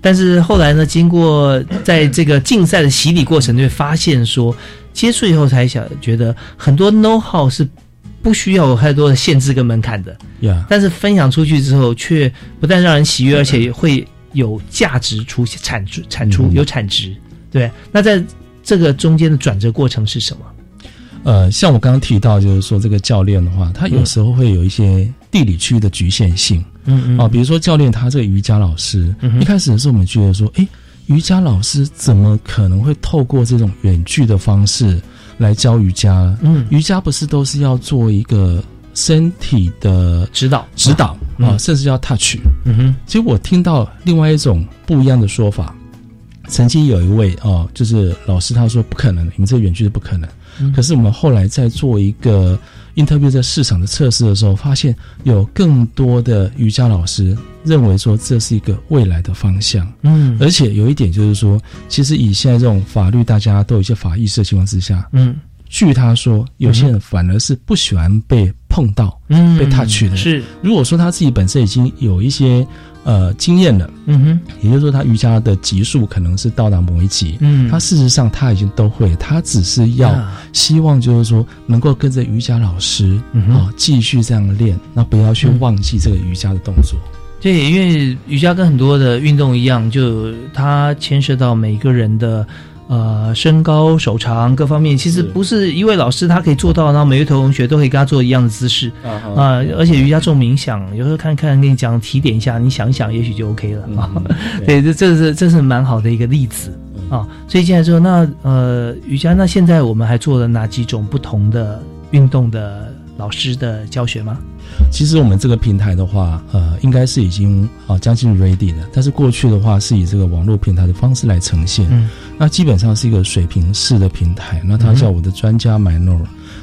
[0.04, 4.54] 但是后来呢，经过在这个竞赛的洗礼过程，就会发现说，
[4.92, 7.66] 接触以后才想觉得很多 know how 是
[8.20, 10.14] 不需要有太多的限制跟门槛的。
[10.40, 12.30] 呀，但是分享出去之后，却
[12.60, 17.16] 不但让人喜悦，而且会有价值出现，产出产出有产值。
[17.50, 18.22] 对，那在
[18.62, 20.44] 这个中间的转折过程是什么？
[21.24, 26.62] 呃，像我刚刚提到，就是说这个教练的话，他有时候会有一些地理区域的局限性。
[26.84, 27.18] 嗯嗯。
[27.18, 30.68] 啊，比如说教练他这个瑜伽老师，一开始的时候我们觉得说，哎，
[31.06, 35.00] 瑜伽老师怎么可能会透过这种远距的方式
[35.38, 36.36] 来教瑜伽？
[36.42, 38.62] 嗯，瑜伽不是都是要做一个
[38.92, 42.36] 身体的指导指导啊，甚至要 touch。
[42.64, 42.96] 嗯哼。
[43.06, 45.74] 其实我听到另外一种不一样的说法，
[46.48, 50.28] 曾经有一位哦，就是老师他说不可能，你们这个远距是不可能。
[50.74, 52.58] 可是我们后来在做一个
[52.94, 59.90] interview 在市场的测试的时候，发现有更多的瑜伽老师认为说这是一个未来的方向。
[60.02, 65.36] 嗯，而且有一点就是说，其实以现在这种法律大家都有一些法意识的情况之下，嗯，
[65.68, 70.16] 据他说，有些人反而是不喜欢被碰到，嗯，被 touch 的。
[70.16, 72.66] 是，如果说他自己本身已经有一些。
[73.04, 80.12] 呃，经验了，嗯哼，也就是说，他瑜伽的级数可能是到达某一级，嗯，他事实上他已经都会，他只是要
[80.52, 86.98] 希望就是说能够跟着瑜伽老师啊继续这样练，那不要去忘记这个瑜伽的动作。
[87.40, 92.46] 对，因为瑜伽跟很多的运动一样，就它牵涉到每个人的。
[92.86, 99.64] 呃，身高、手长各方面，其实不是一位老师他可以做到，然后每位同学都可以跟他做一样的姿势啊。
[99.76, 104.10] 而且瑜伽重冥想，有时候看看跟你讲提点一下，你想想，也许就 OK 了 啊。
[104.66, 106.78] 对，这这是这是蛮好的一个例子
[107.08, 107.26] 啊。
[107.48, 114.38] 所以进来之后，那呃，瑜伽那现在我们还做了哪几种不同的运动的老师的教学吗？
[114.90, 118.86] 其实我们这个平台的话，呃，应该是已经啊将近 ready 了。
[118.92, 122.08] 但是过去的话是以这个网络平台的方式来呈现，嗯，
[122.38, 124.62] 那基本上是一个水平式的平台。
[124.64, 126.20] 那它叫我的专家 minor，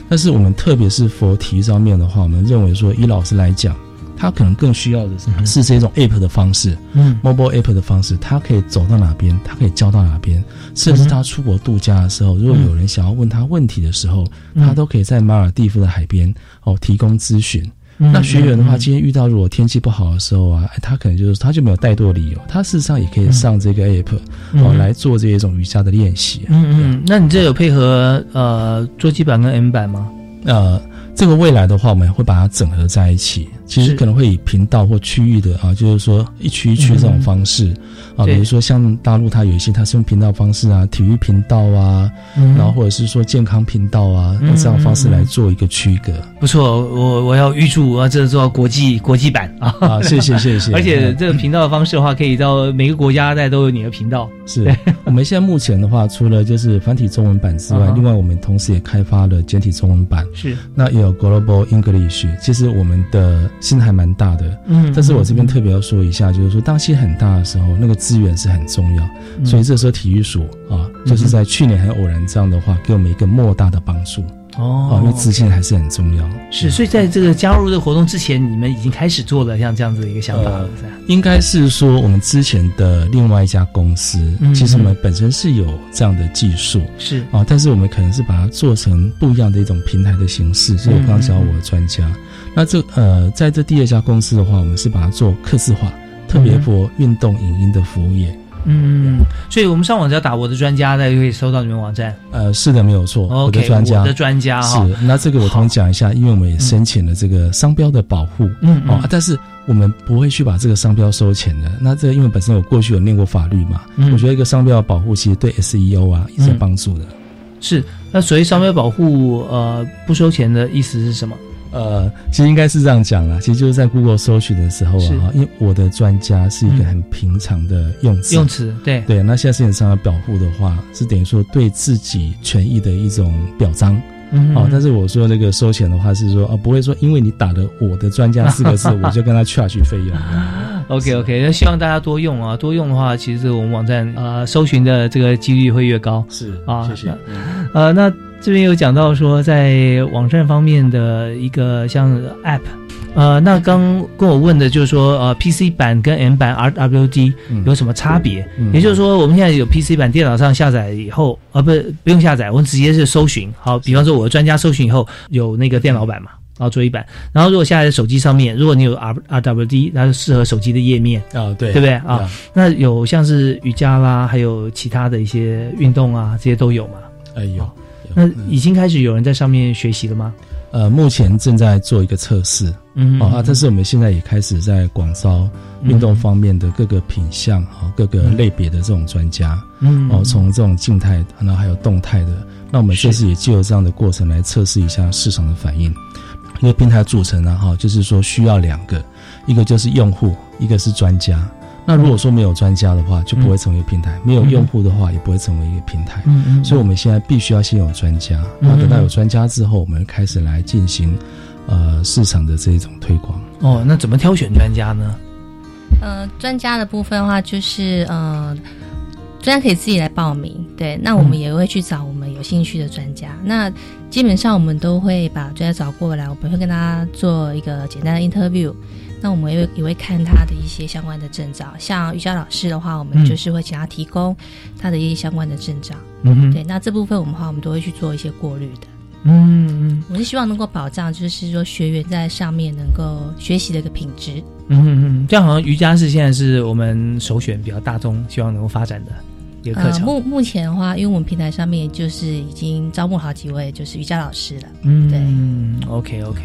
[0.08, 3.76] 但是我们特别是佛体育上面的话，我们认为说以老师来讲，
[4.16, 10.42] 他可能更需要的是是这种 app 的方式，嗯，mobile app 的方式，他可以走到哪边，他可以教到哪边，
[10.74, 16.34] 甚至他出国度假的时候，如果有人想要问他问题的时候，他都可以在马尔蒂夫的海边
[16.64, 17.70] 哦提供咨询。
[18.02, 24.16] 那学员的话，今天遇到如果天气不好的时候啊，他可能就是他就没有怠惰理由，他事实上也可以上这个 app
[24.54, 26.42] 哦来做这一种瑜伽的练习。
[26.50, 30.10] 嗯嗯，那你这有配合呃桌机版跟 M 版吗？
[30.46, 30.82] 呃。
[31.14, 33.48] 这个未来的话，我们会把它整合在一起。
[33.72, 37.74] 其实可能会以频道或区域的啊，就是说一区一区这种方式
[38.18, 42.12] 啊，比如说像大陆它有一些它是用频道方式啊，体育频道啊，
[42.58, 46.12] 然后或者是说健康频道啊，用这样方式来做一个区隔。
[46.42, 50.74] 不错，我我要预祝啊，这做国际国际版啊，啊，谢谢谢谢。
[50.76, 54.30] 而且这个频道的方式的话，可以到每个国家在都有你的频道。
[54.46, 54.70] 是
[55.06, 60.26] 我们现在目前的话，除了就是繁体中文版之外，另外我们同时也开发了简体中文版。
[60.34, 61.16] 是那也有。
[61.22, 69.10] Global English，其实我们的心还蛮大的，嗯，但是我这边特别要说一下，就是说当心很大的时候，那个资源是很重要，
[69.46, 74.24] 所以这时候体育署啊，就是在去年很偶然这样的话，给我们一个莫大的帮助。
[74.58, 76.30] 哦，因为资金还是很重要。
[76.52, 80.90] 是，所以在这个加入这个活动之前，你们已经开始做了像这样子的一个想法了，是吧？
[81.08, 84.20] 应该是说，我们之前的另外一家公司，
[84.54, 87.24] 其实我们本身是有这样的技术，是。
[87.32, 90.78] 啊，但是我们可能是把它做成不一样的一种平台的形式。
[90.78, 92.12] 所以我刚刚讲我的专家，
[92.54, 95.92] 那这呃，在这第二家公司的话，我们是把它做刻字化，
[96.28, 98.38] 特别做运动影音的服务业。
[98.66, 102.16] 嗯，所以我们上网只要打我的专家，大家就可以搜到你们网站。
[102.30, 103.26] 呃，是的，没有错。
[103.28, 104.78] 我的专家，我的专家是。
[105.02, 108.48] 那这个我同讲一下，因为我们也申请了这个商标的保护。
[108.62, 109.36] 嗯哦，但是
[109.66, 111.72] 我们不会去把这个商标收钱的。
[111.82, 113.82] 那这因为本身我过去有念过法律嘛，
[114.12, 117.06] 我觉得一个商标的保护其实对 SEO 啊也是有帮助的。
[117.62, 121.36] 是，那所谓商标保护，呃，不收钱的意思是什么？
[121.72, 129.24] 呃，其实应该是这样讲啦，其实就是在 Google 搜寻的时候啊，因为我的专家是一个很平常的用词，用词对对。
[129.24, 134.00] 那现在市场上的保护的话，是等于说对自己权益的一种表彰，
[134.32, 134.68] 嗯哦。
[134.72, 140.18] 但是我说那个收钱的话，是说啊，不会说因为你打了我的专家四个字， 我就跟他 charge 费用。
[140.90, 146.26] OK OK，那希望大家多用啊，多用的话，其实我们网站呃搜寻的这个几率会越高。
[146.28, 147.18] 是啊，谢谢。
[147.74, 148.12] 呃，那。
[148.42, 152.62] 这边有讲到说，在网站方面的一个像 App，
[153.14, 157.34] 呃，那刚跟我问的就是说，呃，PC 版跟 M 版 RWD
[157.66, 158.44] 有什么差别？
[158.74, 161.72] 也就是说，我们现在有 PC 版，电脑上下载以后，呃，不
[162.04, 163.54] 不用下载，我们直接是搜寻。
[163.60, 172.28] 好，比方说我的专家搜寻以后有那个电脑版嘛，然后桌椅版，然后如果下载在手机上面，如果你有 R R W D，那就适合手机的页面啊，对，对不对啊？
[172.56, 176.94] 那有像是瑜伽啦，还有其他的一些运动啊，这些都有吗？
[177.34, 177.70] 哎有，
[178.16, 180.34] 那已经开始有人在上面学习了吗？
[180.72, 185.50] 呃，目前正在做一个测试，嗯啊，但是我们现在也开始在广招
[185.84, 195.94] 运动方面的各个品相啊，各个类别的这种专家，嗯，哦，从这种静态，然后还有动态的，那我们这次也借由这样的过程来测试一下市场的反应。
[196.62, 199.04] 因为平台组成呢，哈，就是说需要两个，
[199.48, 201.46] 一个就是用户，一个是专家。
[201.86, 206.22] 那如果说没有专家的话，就不会成为平台；没有用户的话，也不会成为一个平台。
[206.26, 206.64] 嗯嗯。
[206.64, 211.18] 所以我们现在必须要先有专家，然后等到有专家之后，我们开始来进行
[211.66, 213.42] 呃市场的这一种推广。
[213.62, 215.16] 哦，那怎么挑选专家呢？
[216.02, 218.56] 呃，专家的部分的话，就是呃，
[219.42, 220.64] 专家可以自己来报名。
[220.78, 223.30] 对，那我们也会去找我们有兴趣的专家。
[223.44, 223.72] 那
[224.10, 228.74] 基本上我们都会把专家找过来，我们会跟他做一个简单的 interview。
[229.22, 234.36] 那我们也会也会看他的一些相关的证照，像瑜伽老师的话，我们就是会请他提供
[234.80, 235.96] 他的一些相关的证照。
[236.24, 238.88] 嗯对，那这部分我们话，我们都会去做一些过滤的。
[239.24, 244.44] 嗯嗯，我是希望能够保障，就是说学员在上面能够学习的一个品质。
[244.68, 249.12] 嗯嗯嗯，这样好像瑜伽是现在是我们首选比较大众，希望能够发展的
[249.62, 250.02] 一个课程。
[250.02, 254.68] 目目前的话，因为我们平台上面就是已经招募好几位就是瑜伽老师了。
[254.82, 256.42] 嗯，对，OK OK。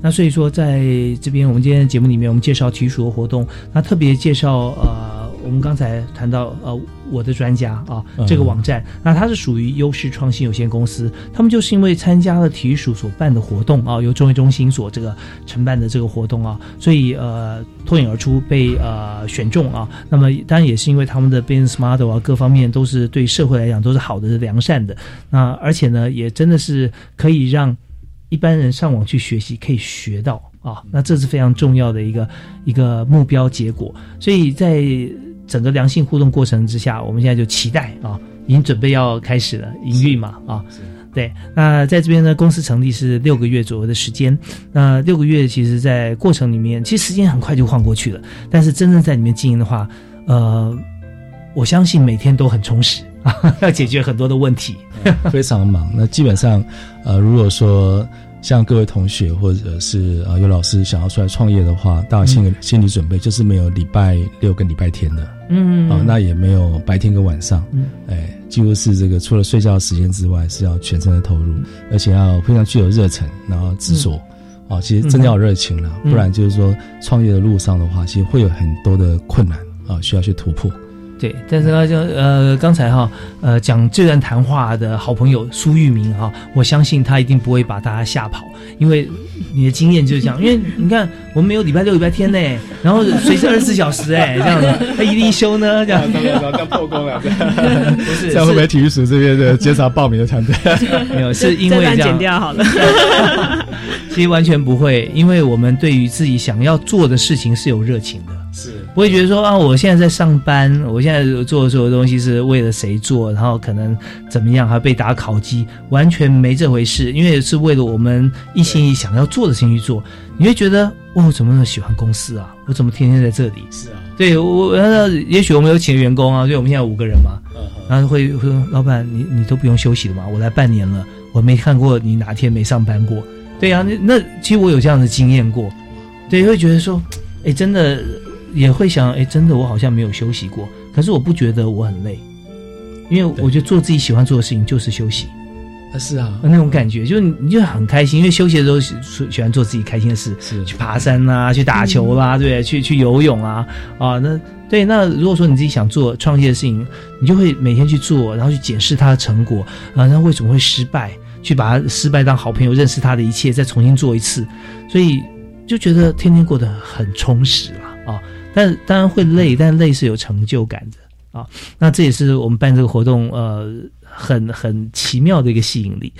[0.00, 0.80] 那所以说，在
[1.20, 6.80] 这边我们今天的节目里面，我们介绍体育署的活动，那特别介绍呃，我们刚才谈到呃，
[7.10, 19.88] 我的专家啊这个网站，那它是属于优势创新有限公司，他们就是因为参加了体育署所办的活动啊，由中卫中心所这个承办的这个活动啊，所以呃脱颖而出被呃选中啊。
[20.08, 24.96] 那么当然也是因为他们的 business model 啊各方面都是对社会来讲都是好的、良善的。
[25.28, 27.76] 那而且呢，也真的是可以让。
[28.28, 32.28] 一般人上网去学习可以学到啊，那这是非常重要的一个
[32.64, 33.94] 一个目标结果。
[34.20, 34.82] 所以在
[35.46, 40.62] 整个良性互动过程之下，我们现在就期待啊，已经准备要开始了营运嘛啊，
[41.14, 41.32] 对。
[41.54, 44.38] 那在这边呢，公司成立是六个月左右的时间。
[44.72, 48.20] 那六个月其实，在过程里面，其实时间很快就晃过去了。
[48.50, 49.88] 但是真正在里面经营的话，
[50.26, 50.78] 呃，
[51.54, 53.17] 我相信每天都很充实啊，
[53.60, 54.76] 要解决很多的问题，
[55.30, 55.90] 非常忙。
[55.94, 56.64] 那基本上，
[57.04, 58.06] 呃，如果说
[58.40, 71.54] 像各位同学或者是呃有老师想要出来创业的话，大家心心理准备就是没有礼拜六跟礼拜天的，嗯，啊，那也没有白天跟晚上，嗯，哎，几乎是这个除了睡觉时间之外，是要全身的投入，
[71.90, 74.20] 而且要非常具有热忱，然后执着，
[74.68, 79.58] 啊，其实真的要热情了，不然就是说创业的路上的话，其实会有很多的困难
[79.88, 80.70] 啊，需要去突破。
[81.18, 83.10] 对，但是呢，就呃，刚才哈，
[83.40, 88.46] 呃，讲这段谈话的好朋友苏玉明哈，我相信他一定不会把大家吓跑，
[88.78, 89.08] 因为
[89.52, 90.40] 你的经验就是这样。
[90.40, 92.38] 因为你看，我们没有礼拜六、礼拜天呢，
[92.82, 96.02] 然后随时二十四小时哎， 这样子，他一定休呢，这样。
[96.12, 97.28] 这样破功了，不
[98.14, 98.30] 是？
[98.30, 100.54] 这样会不会体育署这边的减少报名的团队？
[101.14, 101.96] 没有，是因为这样。
[101.96, 102.64] 剪掉好了。
[104.10, 113.96] 其实完全不会，因为我们对于自己想要做的事情是有热情的，是不会觉得说啊，我现在在上班，我现在做的所有东西是为了谁做，然后可能
[114.30, 120.02] 怎么样，还被打烤鸡，完全没这回事，因为是为了我们一心一意想要做的事情去做。
[120.36, 122.54] 你会觉得哇，我怎么那么喜欢公司啊？
[122.66, 123.64] 我怎么天天在这里？
[123.70, 127.38] 是啊，对我，那也许我们有请员工啊，所以我们现在五个人嘛，
[127.88, 130.24] 然后会会说，老板，你你都不用休息了嘛？
[130.32, 133.22] 我来半年了，我没看过你哪天没上班过。
[133.60, 135.68] 对呀，那那其实我有这样的经验过，
[136.30, 137.02] 对，会觉得说，
[137.44, 138.00] 哎，真的
[138.54, 142.18] 也会想，哎，真的我好像没有休息过，可是我不觉得我很累，
[143.10, 145.26] 因为我觉得做自己喜欢做的事情就是休息，
[145.94, 148.94] 啊是啊，那种感觉就是你就很开心，因为休息的时候喜
[149.30, 150.64] 喜欢做自己开心的事，是。
[150.64, 153.66] 去爬山啦，去打球啦，对，去去游泳啊，
[153.98, 156.86] 啊，那对，那如果说你自己想做创业的事情，
[157.20, 159.62] 你就会每天去做，然后去检视它的成果，
[159.94, 161.12] 啊，那为什么会失败？
[161.40, 164.44] 去把它失败当好朋友，认识他的一切，再重新做一次，
[164.90, 165.22] 所以
[165.68, 167.87] 就觉得天天过得很充实了啊！
[168.54, 171.46] 但当然会累，但累是有成就感的啊。
[171.78, 173.70] 那这也是我们办这个活动呃
[174.00, 176.12] 很很奇妙的一个吸引力。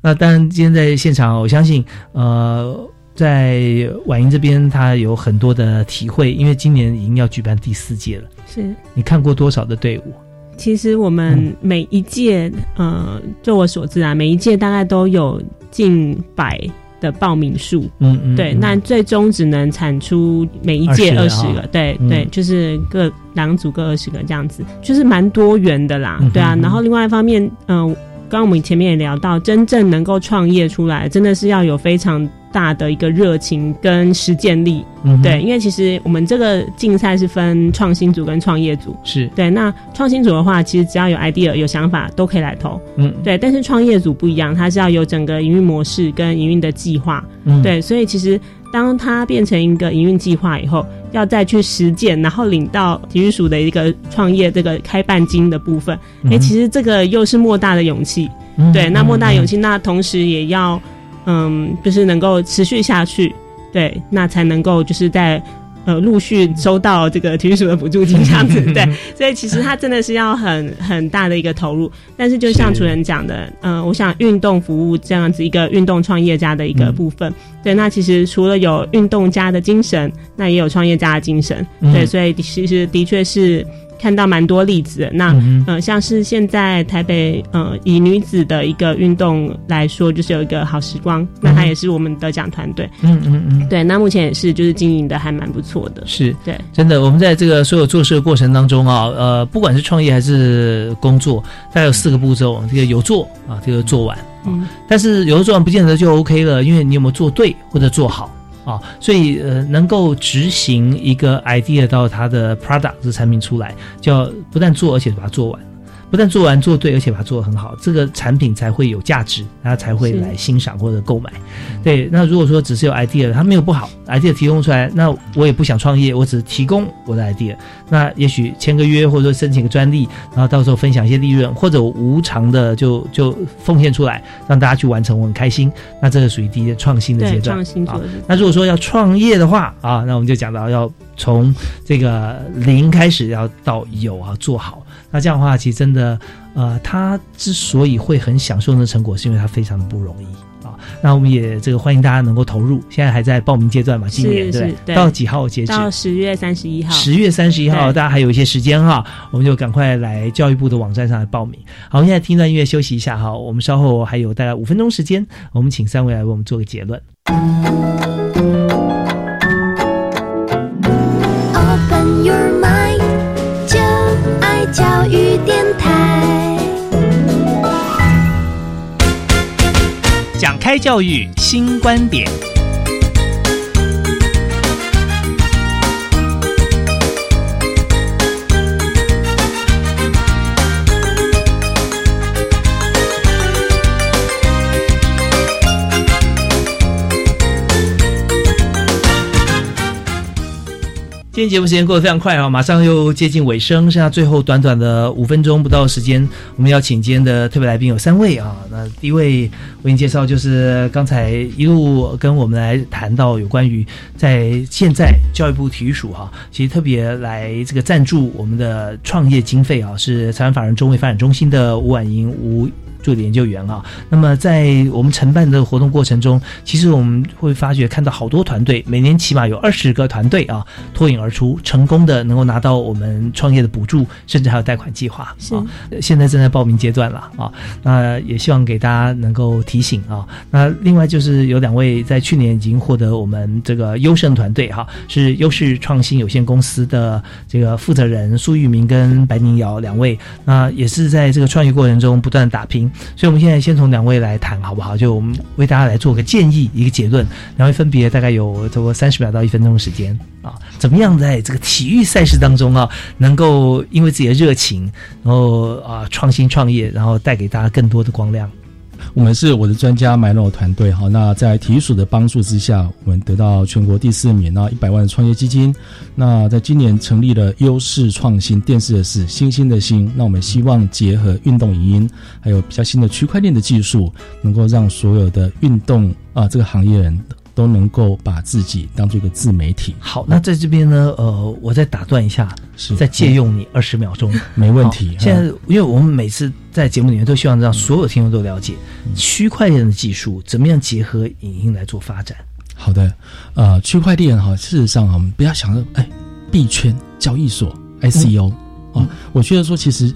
[0.00, 2.78] 那当然今天在现场，我相信呃
[3.14, 8.28] 在婉莹这边她有很多的体会，因为今年已经要举办第四届了。
[8.46, 10.12] 是你看过多少的队伍？
[10.56, 16.60] 其实我们每一届，呃，就我所知啊，每一届大概都有近百
[17.00, 17.88] 的报名数。
[17.98, 21.66] 嗯嗯，对，那最终只能产出每一届二十个。
[21.72, 26.20] 对对，就是各两组各二十个这样子，就是蛮多元的啦。
[26.32, 27.86] 对啊，然后另外一方面，嗯，
[28.28, 34.84] 刚刚我们前面也聊到，真正能够创业出来，真的是要有非常大的一个热情跟实践力。
[35.02, 38.94] 嗯对，因为其实我们这个竞赛是分创新组跟创业组。
[39.02, 42.80] 是对，那创新组的话，其实只要有 idea、有想法都可以来投。
[42.96, 47.24] 嗯，对，但是创业组不一样，它是要有整个营运模式跟营运的计划。
[47.44, 48.38] 嗯对，所以其实
[48.70, 58.28] 当它变成一个营运计划以后，要再去实践，然后领到体育署的一个创业这个开办金的部分，哎、嗯其实这个又是莫大的勇气。
[58.56, 60.78] 嗯对，那莫大嗯勇气，那同时也要
[61.26, 63.34] 嗯，就是能够持续下去，
[63.72, 65.42] 对，那才能够就是在。
[65.86, 71.90] 呃，陆续收到这个体育署的补助金，这样子，对， 所以其实它真的是要很很大的一个投入。
[72.18, 77.32] 但是就像主人讲的，呃，我想运动服务这样子一个运动创业家的一个部分，
[77.64, 83.66] 对，那其实除了有运动家的精神，那也有创业家的精神，嗯对，所以其实的确是
[84.00, 85.10] 看到蛮多例子的。
[85.12, 96.34] 那嗯呃，像是现在台北呃以女子的一个运动来说，就是有一个好时光，那它也是我们得奖团队，嗯嗯嗯，对，那目前也是就是经营的还蛮不错的，是。
[96.44, 96.58] 对。
[96.72, 108.30] 真的，我们在这个所有做事的过程当中啊，呃，不管是创业还是工作，大概有四个步骤，这个有做啊，这个做完，嗯，但是有的做完不见得就 OK 了，因为你有没有做对或者做好
[108.64, 115.69] 啊，所以呃，能够执行一个 idea 到它的 product 这产品出来，叫不但做，而且把它做完。
[116.10, 121.30] 不但做完做对，而且把它做得很好，这个产品才会有价值，大家才会来欣赏或者购买。
[121.84, 127.56] 对，那如果说只是有 idea，它没有不好，idea 提供出来，那我也不想创业，我只是提供我的 idea，
[127.88, 135.70] 那也许签个约或者说申请个专利，然后到时候分享一些利润，或者我无偿的就就奉献出来，让大家去完成，我很开心。
[136.02, 137.54] 那这个属于第一个创新的阶，段。
[137.56, 140.90] 创新啊那如果说要创业的话啊，那我们就讲到要
[141.20, 141.54] 从
[141.84, 144.82] 这个零开始，要到有啊做好。
[145.10, 146.18] 那这样的话，其实真的，
[146.54, 150.26] 呃，他之所以会很享受那成果，是因为他非常的不容易
[150.66, 150.72] 啊。
[151.02, 155.72] 那我们也这个欢迎大家能够投入，现在还在报名阶段嘛，今年对到几号截止？
[155.72, 161.60] 到十月三十一号，十月三十一号，大家还有一些时间哈，我们就赶快来教育部的网站上来报名。
[161.90, 167.00] 好，我们现在听段音乐休息一下哈，我们稍后还有大概五分钟时间，我们请三位来为我们做个结论。
[180.70, 182.59] 开教育新观点。
[201.40, 208.54] 今天节目时间过得非常快啊，马上又接近尾声，剩下最后短短的五分钟不到的时间，我们要请今天的特别来宾有三位啊。
[208.70, 213.82] 那第一位我给你介绍，就是刚才一路跟我们来谈到有关于
[214.18, 222.68] 在现在教育部体育署哈、其实特别来这个赞助我们的创业经费啊，是台湾法人中卫发展中心的吴婉莹吴。
[223.02, 235.64] 助理研究员啊，那么在我们承办的活动过程中，其实我们会发觉看到好多团队，每年起码有二十个团队啊脱颖而出，成功的能够拿到我们创业的补助，甚至还有贷款计划啊。
[236.00, 237.50] 现在正在报名阶段了啊，
[237.82, 240.26] 那也希望给大家能够提醒啊。
[240.50, 252.89] 那另外就是有两位在去年已经获得我们这个优胜团队哈、是优势创新有限公司的这个负责人苏玉明跟白宁瑶两位，那也是在这个创业过程中不断地打拼。
[253.16, 254.96] 所以，我们现在先从两位来谈，好不好？
[254.96, 257.26] 就我们为大家来做个建议，一个结论。
[257.56, 262.88] 两位分别大概有差不多三十秒到一分钟的时间啊，怎么样在这个体育赛事当中啊，
[263.18, 264.90] 能够因为自己的热情，
[265.22, 268.50] 然后啊创新创业，然后带给大家更多的光亮。
[269.12, 275.74] 我们是我的专家买诺团队哈，那在体育署的帮助之下，我们得到全国第四名，那一百万创业基金。
[276.14, 287.18] 那在今年成立了优势创新电视的是新兴的星，那我们希望结合运动影音，还有比较新的区块链的技术，能够让所有的运动啊这个行业人
[287.60, 289.94] 都能够把自己当做一个自媒体。
[289.98, 292.96] 好，那在这边呢，呃，我再打断一下，是。
[292.96, 298.72] 再借用你二十秒钟，没问题好现在，因为我们每次在节目里面都希望让所有听众都了解
[299.14, 302.34] 区块链的技术怎么样结合影音来做发展。
[302.74, 303.12] 好的，
[303.52, 306.08] 呃，区块链哈，事实上啊，我们不要想着哎，
[306.50, 308.50] 币圈交易所 ICO
[308.94, 309.02] 嗯。
[309.02, 310.10] 啊，我觉得说其实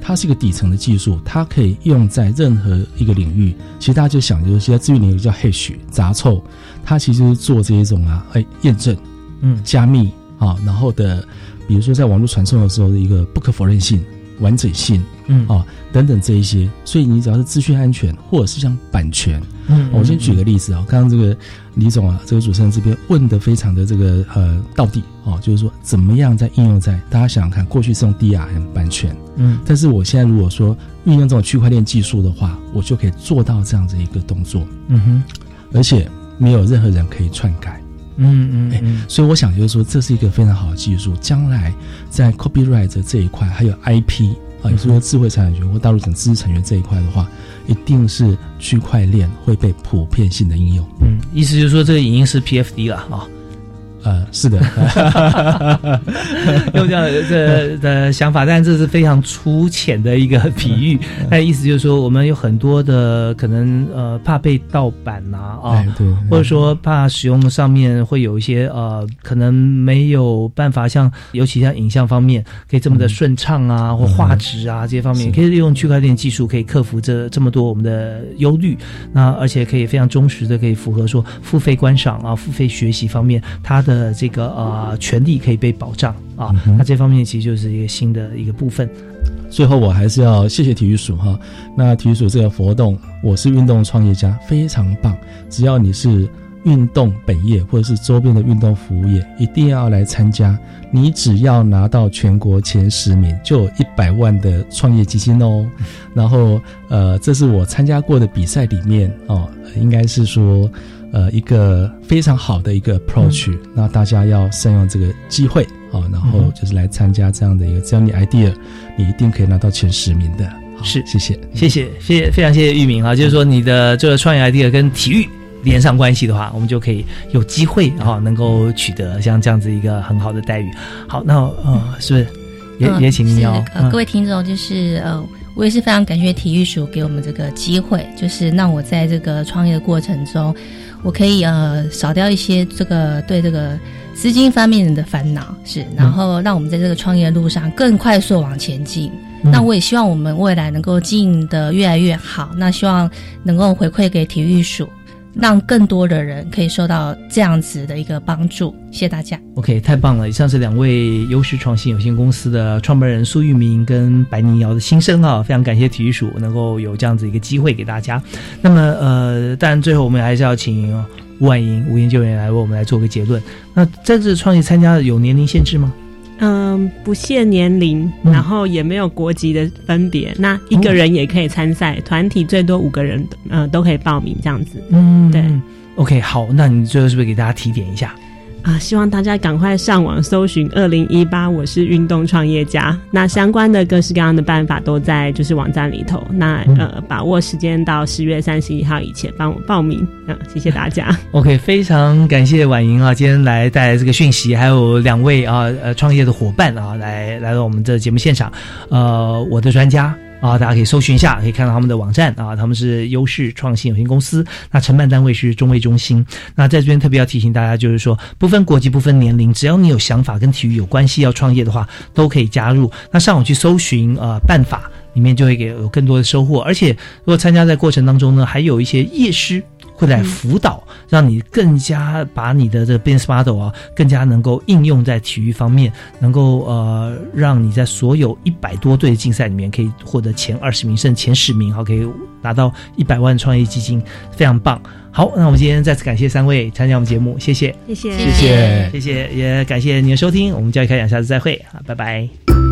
[0.00, 3.54] 它是一个底层的技术，它可以用在任何一个领域。
[3.78, 6.42] 其实大家就想，就是现在资源领域叫 hash 杂凑，
[6.86, 8.96] 它其实是做这一种啊，哎，验证，
[9.40, 11.26] 嗯，加密啊，然后的，
[11.66, 14.02] 比如说在网络传送的时候的一个不可否认性
[14.38, 15.46] 完整性，嗯。
[15.48, 21.34] 啊等等这一些，所以你只要是资讯安全或者是像版权，嗯我先举个例子啊，刚刚这个
[21.74, 29.58] 李总啊，这个主持人这边问的非常的这个呃到底哦，就是说怎么样在应用在大家想想看，过去是用 DRM 版权，嗯。
[29.64, 35.22] 但是我现在如果说运用这种区块链技术的话，我就可以做到这样子一个动作，嗯哼，
[35.72, 36.06] 而且
[36.38, 37.80] 没有任何人可以篡改。
[38.18, 41.72] 嗯嗯嗯，所以我想就是说，这是一个非常好的技术，将来
[42.08, 44.32] 在 copyright 这一块，还有 IP
[44.62, 47.28] 啊，也就是说智慧产权或大陆省知识产权这一块的话，
[47.66, 50.88] 一定是区块链会被普遍性的应用。
[51.02, 53.28] 嗯，意思就是说这个已经是 PFD 了啊。
[54.06, 54.60] 呃，是的，
[56.74, 60.96] 用这样的的想法，但这是非常粗浅的一个比喻。
[61.28, 78.78] 那意思就是说，我们有很多的可能呃，怕被盗版呐啊，哎对，或者说怕使用上面会有一些呃，可能没有办法像，尤其像影像方面可以这么的顺畅啊，或画质啊这些方面，可以利用区块链技术可以克服这这么多我们的忧虑。
[79.12, 86.54] 那而且可以非常忠实的可以符合说付费观赏啊、付费学习方面，它的这个呃权利可以被保障啊。
[86.78, 88.88] 那这方面其实就是一个新的一个部分。
[89.50, 91.38] 最后，我还是要谢谢体育署哈。
[91.76, 95.16] 那体育署这个活动，我是运动创业家，非常棒。
[95.48, 96.28] 只要你是
[96.64, 100.58] 运动本业或者是周边的运动服务业，一定要来参加。
[100.90, 105.64] 你只要拿到全国前十名，就有一百万的创业基金哦。
[106.14, 110.70] 然后，呃，这是我参加过的比赛里面哦，应该是说。
[111.12, 118.52] 呃，一个非常好的一个 approach，、嗯、那大家要善用这个机会啊、哦，然后就是来参加这样的一个，只要你 idea，
[118.96, 120.50] 你一定可以拿到前十名的。
[120.82, 125.26] 是，谢谢，谢谢，谢谢，非常谢谢玉明啊，就是说你的这个创业 idea 跟体育
[125.62, 130.70] 连上关系的话，我们就可以有机会啊，能够取得像这样子一个很好的待遇。
[131.08, 131.34] 好，那
[131.64, 132.26] 呃，是不是？
[132.78, 135.24] 也、嗯、也请你要、呃、各位听众，就是呃。
[135.56, 140.54] 我也是非常感谢体育署给我们这个机会，就是让我在这个创业的过程中，
[141.02, 143.76] 我可以呃少掉一些这个对这个
[144.14, 149.10] 资金方面的烦恼，是，然后让我们在这个创业路上更快速往前进。
[149.44, 153.10] 嗯、那我也希望我们未来能够经营的越来越好，那希望
[153.42, 154.86] 能够回馈给体育署。
[155.38, 159.38] 让更多的人可以受到这样子的一个帮助，谢谢大家。
[159.56, 160.28] OK，太棒了！
[160.28, 168.22] 以上是两位优势创新有限公司的创办人苏玉明跟白宁瑶的心声啊，非常感谢体育署能够有这样子一个机会给大家。
[168.62, 170.92] 那么呃，当然最后我们还是要请
[171.38, 173.42] 吴婉莹吴研究员来为我们来做个结论。
[173.74, 175.92] 那这次创业参加有年龄限制吗？
[176.38, 180.30] 嗯，不限年龄，然后也没有国籍的分别。
[180.32, 184.82] 嗯、那一个人也可以参赛，团、体最多五个人，呃，都可以报名这样子。
[184.90, 185.42] 嗯，对。
[185.96, 188.14] OK，好，那你最后是不是给大家提点一下？
[188.66, 196.26] 啊，希望大家赶快上网搜寻“二零一八我是运动创业家”，那相关的各式各样的办法都在就是网站里头。
[196.32, 200.04] 那呃，把握时间到十月三十一号以前帮我报名。
[200.26, 201.16] 嗯，谢谢大家。
[201.30, 208.50] OK，非常感谢婉莹啊，今天来带来这个讯息，还有两位啊呃创业的伙伴啊，来来到我们的节目现场。
[208.88, 210.12] 呃，我的专家。
[210.40, 216.24] 啊，大家可以搜寻一下，可以看到他们的网站啊，他们是优势创新有限公司，那承办单位是中卫中心。
[216.54, 222.90] 那在这边特别要提醒大家，就是说不分国籍、不分年龄，只要你有想法跟体育有关系要创业的话，都可以加入。
[223.10, 226.60] 那上网去搜寻呃办法，里面就会给有更多的收获。
[226.60, 229.62] 而且如果参加在过程当中呢，还有一些夜师。
[229.96, 242.06] 会来辅导，让你更加把你的这个 business model 啊，更加能够应用在体育方面，能够呃，让你在所有一百多队的竞赛里面可以获得前二十名，甚至前十名，好，可以
[242.42, 244.80] 拿到一百万创业基金，非常棒。
[245.10, 252.65] 好，那我们今天再次感谢三位参加我们节目，谢谢，谢谢，谢谢，谢谢，也感谢您的收听，我们教育开讲，下次再会，好，拜拜。